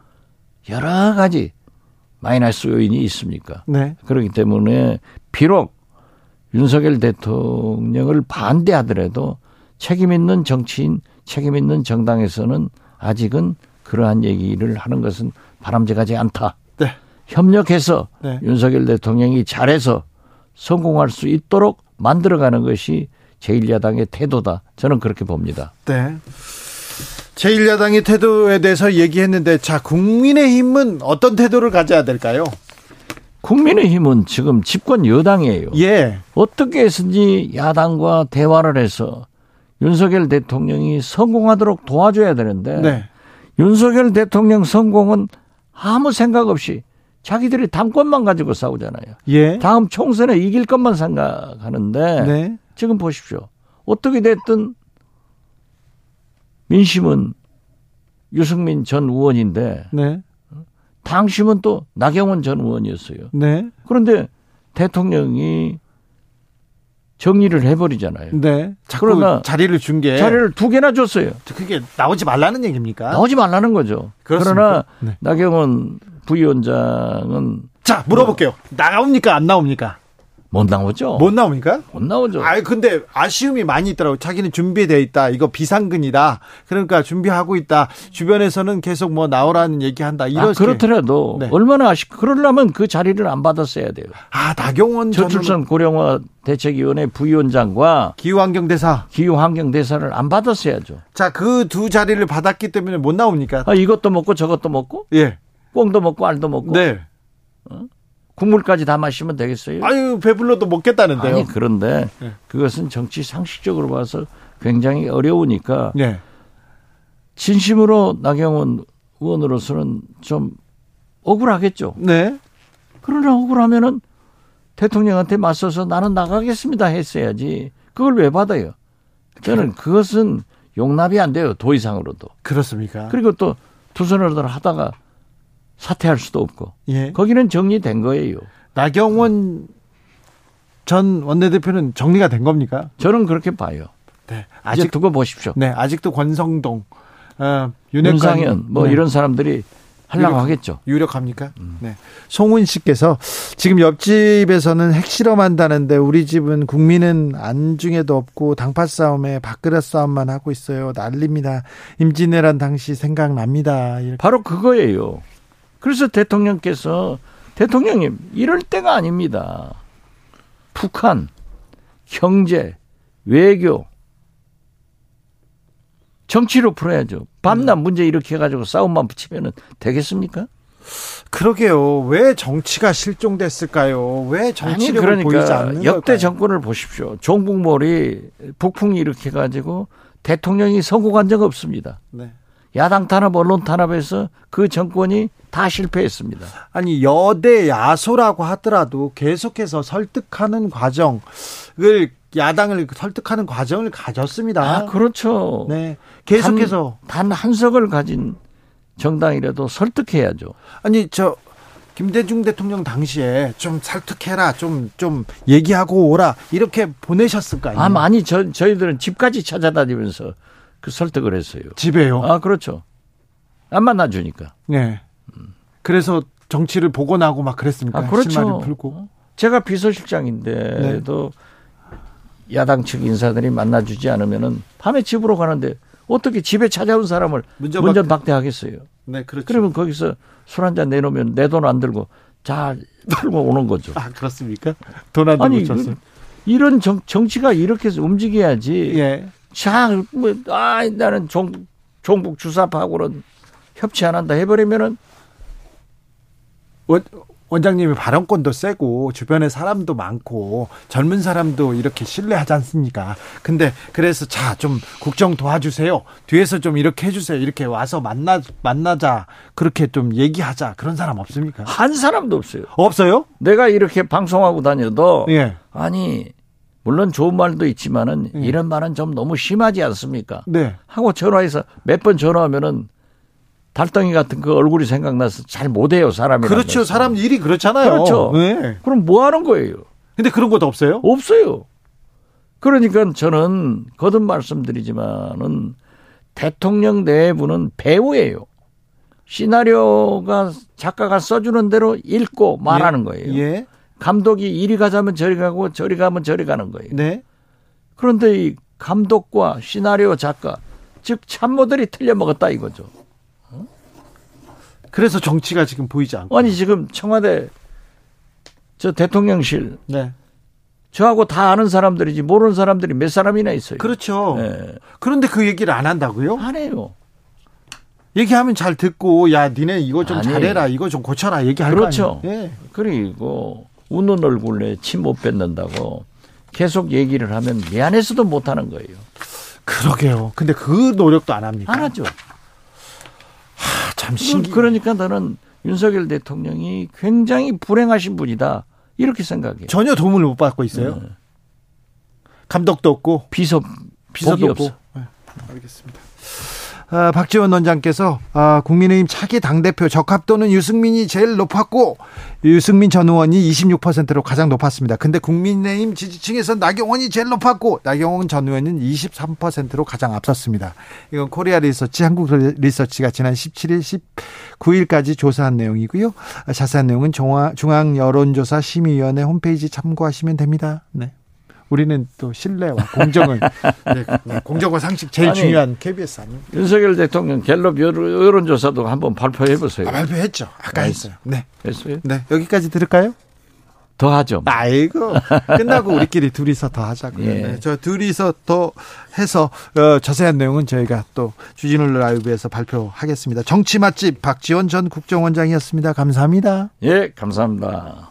여러 0.68 1.14
가지 1.14 1.52
마이너스 2.20 2.68
요인이 2.68 3.02
있습니까? 3.04 3.64
네. 3.66 3.96
그렇기 4.04 4.30
때문에 4.30 4.98
비록 5.32 5.74
윤석열 6.54 6.98
대통령을 6.98 8.22
반대하더라도 8.26 9.38
책임 9.78 10.12
있는 10.12 10.44
정치인, 10.44 11.00
책임 11.24 11.56
있는 11.56 11.84
정당에서는 11.84 12.68
아직은 12.98 13.56
그러한 13.82 14.24
얘기를 14.24 14.76
하는 14.76 15.02
것은 15.02 15.32
바람직하지 15.60 16.16
않다. 16.16 16.56
네. 16.78 16.88
협력해서 17.26 18.08
네. 18.22 18.38
윤석열 18.42 18.86
대통령이 18.86 19.44
잘해서 19.44 20.04
성공할 20.54 21.10
수 21.10 21.28
있도록 21.28 21.83
만들어가는 22.04 22.62
것이 22.62 23.08
제1야당의 23.40 24.08
태도다. 24.10 24.62
저는 24.76 25.00
그렇게 25.00 25.24
봅니다. 25.24 25.72
네. 25.86 26.16
제1야당의 27.34 28.04
태도에 28.04 28.58
대해서 28.58 28.92
얘기했는데 28.92 29.58
자 29.58 29.80
국민의힘은 29.80 31.00
어떤 31.02 31.34
태도를 31.34 31.70
가져야 31.70 32.04
될까요? 32.04 32.44
국민의힘은 33.40 34.26
지금 34.26 34.62
집권 34.62 35.04
여당이에요. 35.04 35.70
예. 35.76 36.18
어떻게 36.34 36.84
해서든지 36.84 37.52
야당과 37.54 38.26
대화를 38.30 38.78
해서 38.78 39.26
윤석열 39.82 40.28
대통령이 40.28 41.02
성공하도록 41.02 41.84
도와줘야 41.84 42.34
되는데 42.34 42.80
네. 42.80 43.04
윤석열 43.58 44.12
대통령 44.12 44.64
성공은 44.64 45.28
아무 45.72 46.12
생각 46.12 46.48
없이 46.48 46.82
자기들이 47.24 47.68
당권만 47.68 48.24
가지고 48.24 48.52
싸우잖아요. 48.54 49.14
예. 49.28 49.58
다음 49.58 49.88
총선에 49.88 50.36
이길 50.36 50.66
것만 50.66 50.94
생각하는데 50.94 52.20
네. 52.26 52.58
지금 52.76 52.98
보십시오. 52.98 53.48
어떻게 53.86 54.20
됐든 54.20 54.74
민심은 56.68 57.32
유승민 58.34 58.84
전 58.84 59.04
의원인데 59.08 59.86
네. 59.92 60.22
당심은 61.02 61.60
또 61.62 61.86
나경원 61.94 62.42
전 62.42 62.60
의원이었어요. 62.60 63.30
네. 63.32 63.70
그런데 63.88 64.28
대통령이 64.74 65.78
정리를 67.16 67.62
해버리잖아요. 67.62 68.32
네. 68.40 68.74
그러나 69.00 69.40
자리를 69.42 69.78
준 69.78 70.00
게 70.02 70.18
자리를 70.18 70.52
두 70.52 70.68
개나 70.68 70.92
줬어요. 70.92 71.30
그게 71.46 71.80
나오지 71.96 72.26
말라는 72.26 72.64
얘기입니까? 72.64 73.12
나오지 73.12 73.34
말라는 73.34 73.72
거죠. 73.72 74.12
그렇습니까? 74.24 74.54
그러나 74.54 74.84
네. 75.00 75.16
나경원 75.20 76.00
부위원장은 76.26 77.62
자 77.82 78.04
물어볼게요. 78.06 78.54
나옵니까 78.70 79.34
안 79.34 79.46
나옵니까? 79.46 79.98
못 80.50 80.66
나오죠. 80.70 81.16
못 81.16 81.34
나옵니까? 81.34 81.80
못 81.90 82.00
나오죠. 82.00 82.40
아 82.44 82.60
근데 82.60 83.00
아쉬움이 83.12 83.64
많이 83.64 83.90
있더라고. 83.90 84.16
자기는 84.18 84.52
준비돼 84.52 85.02
있다. 85.02 85.30
이거 85.30 85.48
비상근이다. 85.48 86.38
그러니까 86.68 87.02
준비하고 87.02 87.56
있다. 87.56 87.88
주변에서는 88.12 88.80
계속 88.80 89.12
뭐 89.12 89.26
나오라는 89.26 89.82
얘기한다. 89.82 90.28
이렇게. 90.28 90.50
아, 90.50 90.52
그렇더라도 90.52 91.38
네. 91.40 91.48
얼마나 91.50 91.88
아쉽. 91.88 92.08
그러려면 92.08 92.72
그 92.72 92.86
자리를 92.86 93.26
안 93.26 93.42
받았어야 93.42 93.90
돼요. 93.90 94.06
아 94.30 94.54
나경원 94.56 95.10
저출산 95.10 95.64
고령화 95.64 96.20
대책위원회 96.44 97.06
부위원장과 97.06 98.14
기후환경대사 98.16 99.06
기후환경대사를 99.10 100.14
안 100.14 100.28
받았어야죠. 100.28 100.98
자 101.14 101.30
그 101.30 101.66
두 101.68 101.90
자리를 101.90 102.24
받았기 102.26 102.68
때문에 102.70 102.98
못 102.98 103.16
나옵니까? 103.16 103.64
아, 103.66 103.74
이것도 103.74 104.10
먹고 104.10 104.34
저것도 104.34 104.68
먹고. 104.68 105.06
예. 105.14 105.38
꽁도 105.74 106.00
먹고 106.00 106.26
알도 106.26 106.48
먹고. 106.48 106.72
네. 106.72 107.00
어? 107.68 107.82
국물까지 108.36 108.84
다 108.84 108.96
마시면 108.96 109.36
되겠어요? 109.36 109.84
아유 109.84 110.18
배불러도 110.20 110.66
먹겠다는데요. 110.66 111.36
아니 111.36 111.46
그런데 111.46 112.08
네. 112.20 112.32
그것은 112.48 112.88
정치 112.88 113.22
상식적으로 113.22 113.88
봐서 113.88 114.26
굉장히 114.60 115.08
어려우니까 115.08 115.92
네. 115.94 116.18
진심으로 117.36 118.18
나경원 118.22 118.84
의원으로서는 119.20 120.02
좀 120.20 120.52
억울하겠죠. 121.22 121.94
네. 121.98 122.38
그러나 123.02 123.36
억울하면은 123.36 124.00
대통령한테 124.76 125.36
맞서서 125.36 125.84
나는 125.84 126.14
나가겠습니다 126.14 126.86
했어야지. 126.86 127.70
그걸 127.92 128.16
왜 128.16 128.30
받아요? 128.30 128.72
저는 129.42 129.72
그것은 129.72 130.42
용납이 130.76 131.20
안 131.20 131.32
돼요. 131.32 131.54
도 131.54 131.74
이상으로도. 131.74 132.28
그렇습니까? 132.42 133.08
그리고 133.08 133.30
또 133.32 133.54
투선을 133.94 134.36
하다가 134.44 134.90
사퇴할 135.78 136.18
수도 136.18 136.40
없고. 136.40 136.72
예. 136.88 137.12
거기는 137.12 137.48
정리된 137.48 138.02
거예요. 138.02 138.38
나경원 138.74 139.68
전 140.84 141.22
원내대표는 141.22 141.94
정리가 141.94 142.28
된 142.28 142.44
겁니까? 142.44 142.90
저는 142.98 143.26
그렇게 143.26 143.50
봐요. 143.50 143.86
네. 144.26 144.46
아직 144.62 144.90
두고 144.90 145.10
보십시오. 145.10 145.52
네. 145.56 145.68
아직도 145.68 146.12
권성동, 146.12 146.84
어, 147.38 147.72
윤상현 147.92 148.66
뭐 148.68 148.84
네. 148.84 148.92
이런 148.92 149.08
사람들이 149.08 149.62
하려고 150.06 150.36
하겠죠. 150.36 150.78
유력합니까? 150.86 151.52
음. 151.60 151.78
네. 151.80 151.96
송은 152.28 152.64
씨께서 152.64 153.18
지금 153.56 153.80
옆집에서는 153.80 154.92
핵실험한다는데 154.92 155.96
우리 155.96 156.26
집은 156.26 156.66
국민은 156.66 157.32
안중에도 157.34 158.16
없고 158.16 158.54
당파 158.54 158.86
싸움에 158.86 159.40
밥그릇 159.40 159.82
싸움만 159.82 160.30
하고 160.30 160.50
있어요. 160.50 160.92
난립니다. 160.94 161.62
임진왜란 161.98 162.58
당시 162.58 162.94
생각납니다. 162.94 164.00
이렇게. 164.00 164.16
바로 164.18 164.42
그거예요. 164.42 165.20
그래서 165.84 166.08
대통령께서 166.08 167.18
대통령님 167.56 168.16
이럴 168.32 168.62
때가 168.62 168.94
아닙니다. 168.94 169.74
북한, 170.72 171.28
경제, 172.06 172.78
외교, 173.26 173.84
정치로 176.26 176.72
풀어야죠. 176.72 177.26
밤낮 177.42 177.76
문제 177.76 178.06
이렇게 178.06 178.36
해가지고 178.36 178.64
싸움만 178.64 179.08
붙이면 179.08 179.52
되겠습니까? 179.78 180.46
그러게요. 181.28 182.00
왜 182.06 182.32
정치가 182.32 182.94
실종됐을까요? 182.94 184.28
왜 184.30 184.54
정치력을 184.54 185.00
그러니까 185.02 185.28
보이지 185.28 185.52
않는 185.52 185.84
역대 185.84 186.12
걸까요? 186.12 186.18
정권을 186.18 186.60
보십시오. 186.62 187.18
종북몰이 187.20 188.22
북풍이 188.58 188.98
이렇게 188.98 189.28
가지고 189.28 189.88
대통령이 190.22 190.80
성공한 190.80 191.28
적 191.28 191.42
없습니다. 191.42 192.00
네. 192.10 192.32
야당 192.76 193.06
탄압, 193.06 193.36
언론 193.36 193.64
탄압에서 193.64 194.28
그 194.50 194.68
정권이 194.68 195.28
다 195.50 195.68
실패했습니다. 195.68 196.46
아니 196.72 197.02
여대 197.02 197.68
야소라고 197.68 198.44
하더라도 198.44 199.12
계속해서 199.14 199.82
설득하는 199.82 200.70
과정을 200.70 201.20
야당을 202.36 202.88
설득하는 202.92 203.46
과정을 203.46 203.90
가졌습니다. 203.90 204.62
아, 204.62 204.84
그렇죠. 204.86 205.66
네. 205.68 205.96
계속해서 206.24 206.98
단, 207.06 207.28
단 207.28 207.32
한석을 207.32 207.88
가진 207.88 208.34
정당이라도 208.96 209.68
설득해야죠. 209.68 210.54
아니 210.82 211.08
저 211.08 211.36
김대중 211.94 212.42
대통령 212.42 212.82
당시에 212.82 213.54
좀 213.56 213.78
설득해라, 213.80 214.54
좀, 214.54 214.90
좀 214.96 215.24
얘기하고 215.46 216.08
오라, 216.08 216.34
이렇게 216.50 216.90
보내셨을 217.00 217.60
거 217.60 217.68
아니에요? 217.68 217.84
아, 217.84 217.88
많이 217.88 218.24
저, 218.24 218.50
저희들은 218.50 218.98
집까지 218.98 219.44
찾아다니면서 219.44 220.34
그 220.84 220.90
설득을 220.90 221.34
했어요. 221.34 221.62
집에요? 221.76 222.22
아, 222.22 222.40
그렇죠. 222.40 222.82
안 223.70 223.84
만나주니까. 223.84 224.52
네. 224.66 225.00
그래서 225.80 226.22
정치를 226.50 226.90
복원하고 226.90 227.42
막 227.42 227.56
그랬습니까? 227.56 228.00
아, 228.00 228.06
그렇죠. 228.06 228.58
풀고. 228.58 229.08
제가 229.36 229.60
비서실장인데도 229.60 231.32
네. 232.50 232.54
야당 232.56 232.84
측 232.84 233.02
인사들이 233.02 233.48
만나주지 233.48 234.10
않으면은 234.10 234.62
밤에 234.76 235.00
집으로 235.00 235.38
가는데 235.38 235.76
어떻게 236.06 236.42
집에 236.42 236.68
찾아온 236.68 237.06
사람을 237.06 237.44
문전, 237.56 238.06
박대하겠어요? 238.06 238.76
네, 239.06 239.22
그렇죠. 239.24 239.46
그러면 239.46 239.72
거기서 239.72 240.16
술 240.44 240.64
한 240.66 240.74
잔 240.74 240.90
내놓으면 240.90 241.34
내 241.34 241.48
돈 241.48 241.64
안 241.64 241.80
들고 241.80 242.08
자 242.42 242.76
들고 243.08 243.40
오는 243.42 243.66
거죠. 243.66 243.92
아 243.94 244.10
그렇습니까? 244.10 244.74
돈 245.14 245.30
안 245.30 245.38
들고 245.38 245.64
쳤어요. 245.64 245.94
이런 246.44 246.78
정, 246.80 247.00
정치가 247.06 247.54
이렇게 247.54 247.88
움직여야지. 247.88 248.92
예. 248.96 249.26
자, 249.54 250.02
뭐, 250.12 250.34
아, 250.48 250.82
나는 250.92 251.28
종, 251.28 251.52
종북 252.02 252.38
주사파하고는 252.38 253.22
협치 253.76 254.04
안 254.04 254.14
한다 254.14 254.34
해버리면은 254.34 254.96
원, 256.86 257.02
원장님이 257.48 257.94
발언권도 257.94 258.52
세고 258.52 259.12
주변에 259.12 259.48
사람도 259.48 259.94
많고 259.94 260.68
젊은 260.88 261.22
사람도 261.22 261.74
이렇게 261.74 262.04
신뢰하지 262.04 262.52
않습니까? 262.54 263.14
근데 263.42 263.72
그래서 263.92 264.26
자 264.26 264.54
좀 264.56 264.80
국정 265.00 265.36
도와주세요. 265.36 266.02
뒤에서 266.26 266.58
좀 266.58 266.78
이렇게 266.78 267.06
해주세요. 267.06 267.38
이렇게 267.38 267.64
와서 267.64 268.00
만나 268.00 268.40
만나자 268.62 269.26
그렇게 269.54 269.86
좀 269.86 270.14
얘기하자 270.14 270.74
그런 270.76 270.96
사람 270.96 271.18
없습니까? 271.18 271.64
한 271.66 271.94
사람도 271.94 272.36
없어요. 272.36 272.64
없어요? 272.76 273.26
내가 273.38 273.68
이렇게 273.68 274.02
방송하고 274.02 274.62
다녀도 274.62 275.26
예. 275.28 275.56
아니 275.72 276.32
물론 276.84 277.10
좋은 277.12 277.34
말도 277.36 277.66
있지만은 277.66 278.30
예. 278.34 278.40
이런 278.40 278.68
말은 278.68 278.94
좀 278.94 279.14
너무 279.14 279.36
심하지 279.36 279.82
않습니까? 279.82 280.42
네. 280.46 280.76
하고 280.86 281.12
전화해서 281.12 281.64
몇 281.82 282.00
번 282.02 282.16
전화하면은 282.18 282.88
달덩이 283.72 284.12
같은 284.12 284.40
그 284.40 284.54
얼굴이 284.54 284.84
생각나서 284.84 285.44
잘 285.48 285.68
못해요 285.68 286.10
사람이. 286.12 286.46
그렇죠. 286.46 286.84
사람 286.84 287.16
일이 287.16 287.38
그렇잖아요. 287.38 287.90
그렇죠. 287.90 288.30
네. 288.34 288.76
그럼 288.84 289.04
뭐 289.04 289.24
하는 289.24 289.42
거예요? 289.42 289.76
근데 290.14 290.30
그런 290.30 290.48
것도 290.50 290.66
없어요? 290.66 291.00
없어요. 291.02 291.64
그러니까 292.60 293.12
저는 293.12 293.86
거듭 293.96 294.22
말씀드리지만은 294.22 295.74
대통령 296.34 297.04
내부는 297.04 297.70
배우예요. 297.76 298.46
시나리오가 299.26 300.52
작가가 300.76 301.18
써주는 301.18 301.68
대로 301.70 301.96
읽고 302.04 302.58
말하는 302.58 303.00
예. 303.00 303.04
거예요. 303.04 303.34
예. 303.38 303.66
감독이 303.98 304.48
이리 304.62 304.76
가자면 304.76 305.14
저리 305.14 305.36
가고 305.36 305.72
저리 305.72 305.96
가면 305.96 306.24
저리 306.24 306.44
가는 306.44 306.70
거예요. 306.70 306.90
네. 306.92 307.22
그런데 307.96 308.44
이 308.44 308.56
감독과 308.78 309.58
시나리오 309.62 310.16
작가 310.16 310.56
즉 311.02 311.20
참모들이 311.26 311.86
틀려 311.86 312.14
먹었다 312.14 312.50
이거죠. 312.50 312.88
그래서 314.90 315.18
정치가 315.18 315.64
지금 315.64 315.88
보이지 315.88 316.16
않고. 316.16 316.38
아니 316.38 316.54
지금 316.54 316.86
청와대 316.88 317.48
저 318.78 318.92
대통령실 318.92 319.78
네. 319.86 320.12
저하고 320.90 321.24
다 321.24 321.50
아는 321.50 321.68
사람들이지 321.68 322.22
모르는 322.22 322.54
사람들이 322.54 322.94
몇 322.94 323.10
사람이나 323.10 323.52
있어요. 323.52 323.78
그렇죠. 323.78 324.36
네. 324.38 324.76
그런데 325.00 325.26
그 325.26 325.46
얘기를 325.46 325.74
안 325.74 325.86
한다고요? 325.86 326.36
안 326.36 326.54
해요. 326.54 326.94
얘기하면 328.16 328.54
잘 328.54 328.76
듣고 328.76 329.32
야 329.32 329.48
니네 329.48 329.80
이거 329.80 330.04
좀 330.04 330.18
아니, 330.18 330.28
잘해라 330.28 330.68
이거 330.68 330.88
좀 330.88 331.02
고쳐라 331.02 331.46
얘기할 331.46 331.74
그렇죠. 331.74 332.20
거 332.20 332.28
아니에요? 332.28 332.42
예. 332.44 332.52
그리고 332.70 333.66
웃는 333.94 334.22
얼굴에 334.24 334.76
침 334.82 335.02
못 335.02 335.14
뱉는다고 335.22 336.04
계속 336.52 336.92
얘기를 336.92 337.32
하면 337.34 337.60
미안해서도 337.70 338.24
못 338.24 338.48
하는 338.48 338.70
거예요. 338.70 338.96
그러게요. 339.64 340.32
근데 340.34 340.52
그 340.52 340.92
노력도 340.96 341.32
안 341.34 341.44
합니까? 341.44 341.72
안 341.72 341.82
하죠. 341.84 342.04
하, 342.04 343.92
참 343.96 344.16
신기. 344.16 344.50
그러니까 344.50 344.92
나는 344.94 345.36
윤석열 345.64 346.06
대통령이 346.08 346.88
굉장히 346.96 347.56
불행하신 347.56 348.16
분이다. 348.16 348.64
이렇게 348.98 349.22
생각해요. 349.22 349.66
전혀 349.66 349.94
도움을 349.94 350.22
못 350.22 350.36
받고 350.36 350.64
있어요. 350.64 350.96
네. 350.96 351.08
감독도 352.48 352.90
없고 352.90 353.26
비서 353.30 353.60
비서도 354.12 354.46
없어. 354.50 354.76
네, 354.94 355.02
알겠습니다. 355.48 355.98
아, 356.90 357.10
박지원 357.12 357.52
원장께서 357.52 358.20
아, 358.32 358.62
국민의힘 358.64 359.06
차기 359.06 359.40
당대표 359.40 359.88
적합도는 359.88 360.50
유승민이 360.50 361.08
제일 361.08 361.36
높았고 361.36 361.96
유승민 362.44 362.90
전 362.90 363.08
의원이 363.08 363.50
26%로 363.50 364.22
가장 364.22 364.48
높았습니다. 364.48 364.96
근데 364.96 365.18
국민의힘 365.18 365.94
지지층에서 365.94 366.56
나경원이 366.56 367.10
제일 367.10 367.28
높았고 367.28 367.80
나경원 367.82 368.28
전 368.28 368.46
의원은 368.46 368.80
23%로 368.80 369.84
가장 369.84 370.14
앞섰습니다. 370.14 370.74
이건 371.12 371.30
코리아 371.30 371.58
리서치 371.58 372.02
한국 372.02 372.30
리서치가 372.32 373.10
지난 373.10 373.32
17일 373.32 374.00
19일까지 374.58 375.16
조사한 375.16 375.56
내용이고요. 375.56 376.12
자세한 376.52 376.86
내용은 376.86 377.12
중앙 377.12 377.96
여론조사 377.96 378.60
심의위원회 378.60 379.22
홈페이지 379.22 379.68
참고하시면 379.68 380.36
됩니다. 380.36 380.84
네. 380.92 381.12
우리는 381.70 382.06
또 382.18 382.32
신뢰와 382.32 382.76
공정을 382.94 383.40
네, 383.94 384.04
네, 384.24 384.40
공정과 384.44 384.78
상식 384.78 385.10
제일 385.10 385.30
아니, 385.30 385.40
중요한 385.40 385.76
KBS 385.78 386.20
아닙니까? 386.20 386.46
윤석열 386.54 386.96
대통령 386.96 387.42
갤럽 387.42 387.78
여론조사도 387.78 388.86
한번 388.86 389.14
발표해 389.14 389.56
보세요. 389.56 389.88
아, 389.88 389.92
발표했죠. 389.92 390.48
아까 390.58 390.82
네. 390.82 390.88
했어요. 390.88 391.14
네. 391.22 391.44
했어요? 391.66 391.98
네. 392.02 392.24
여기까지 392.30 392.70
들을까요? 392.70 393.14
더 393.96 394.12
하죠. 394.16 394.42
아이고 394.44 395.14
끝나고 395.56 395.92
우리끼리 395.94 396.30
둘이서 396.30 396.70
더 396.70 396.84
하자고요. 396.84 397.26
예. 397.26 397.34
네, 397.42 397.60
저 397.60 397.76
둘이서 397.76 398.34
더 398.44 398.72
해서 399.18 399.50
어, 399.76 399.98
자세한 400.00 400.36
내용은 400.36 400.66
저희가 400.66 401.04
또 401.14 401.32
주진우 401.54 401.86
라이브에서 401.96 402.48
발표하겠습니다. 402.48 403.42
정치 403.44 403.78
맛집 403.78 404.20
박지원 404.20 404.68
전 404.68 404.88
국정원장이었습니다. 404.88 405.92
감사합니다. 405.92 406.70
예, 406.82 407.12
감사합니다. 407.14 408.10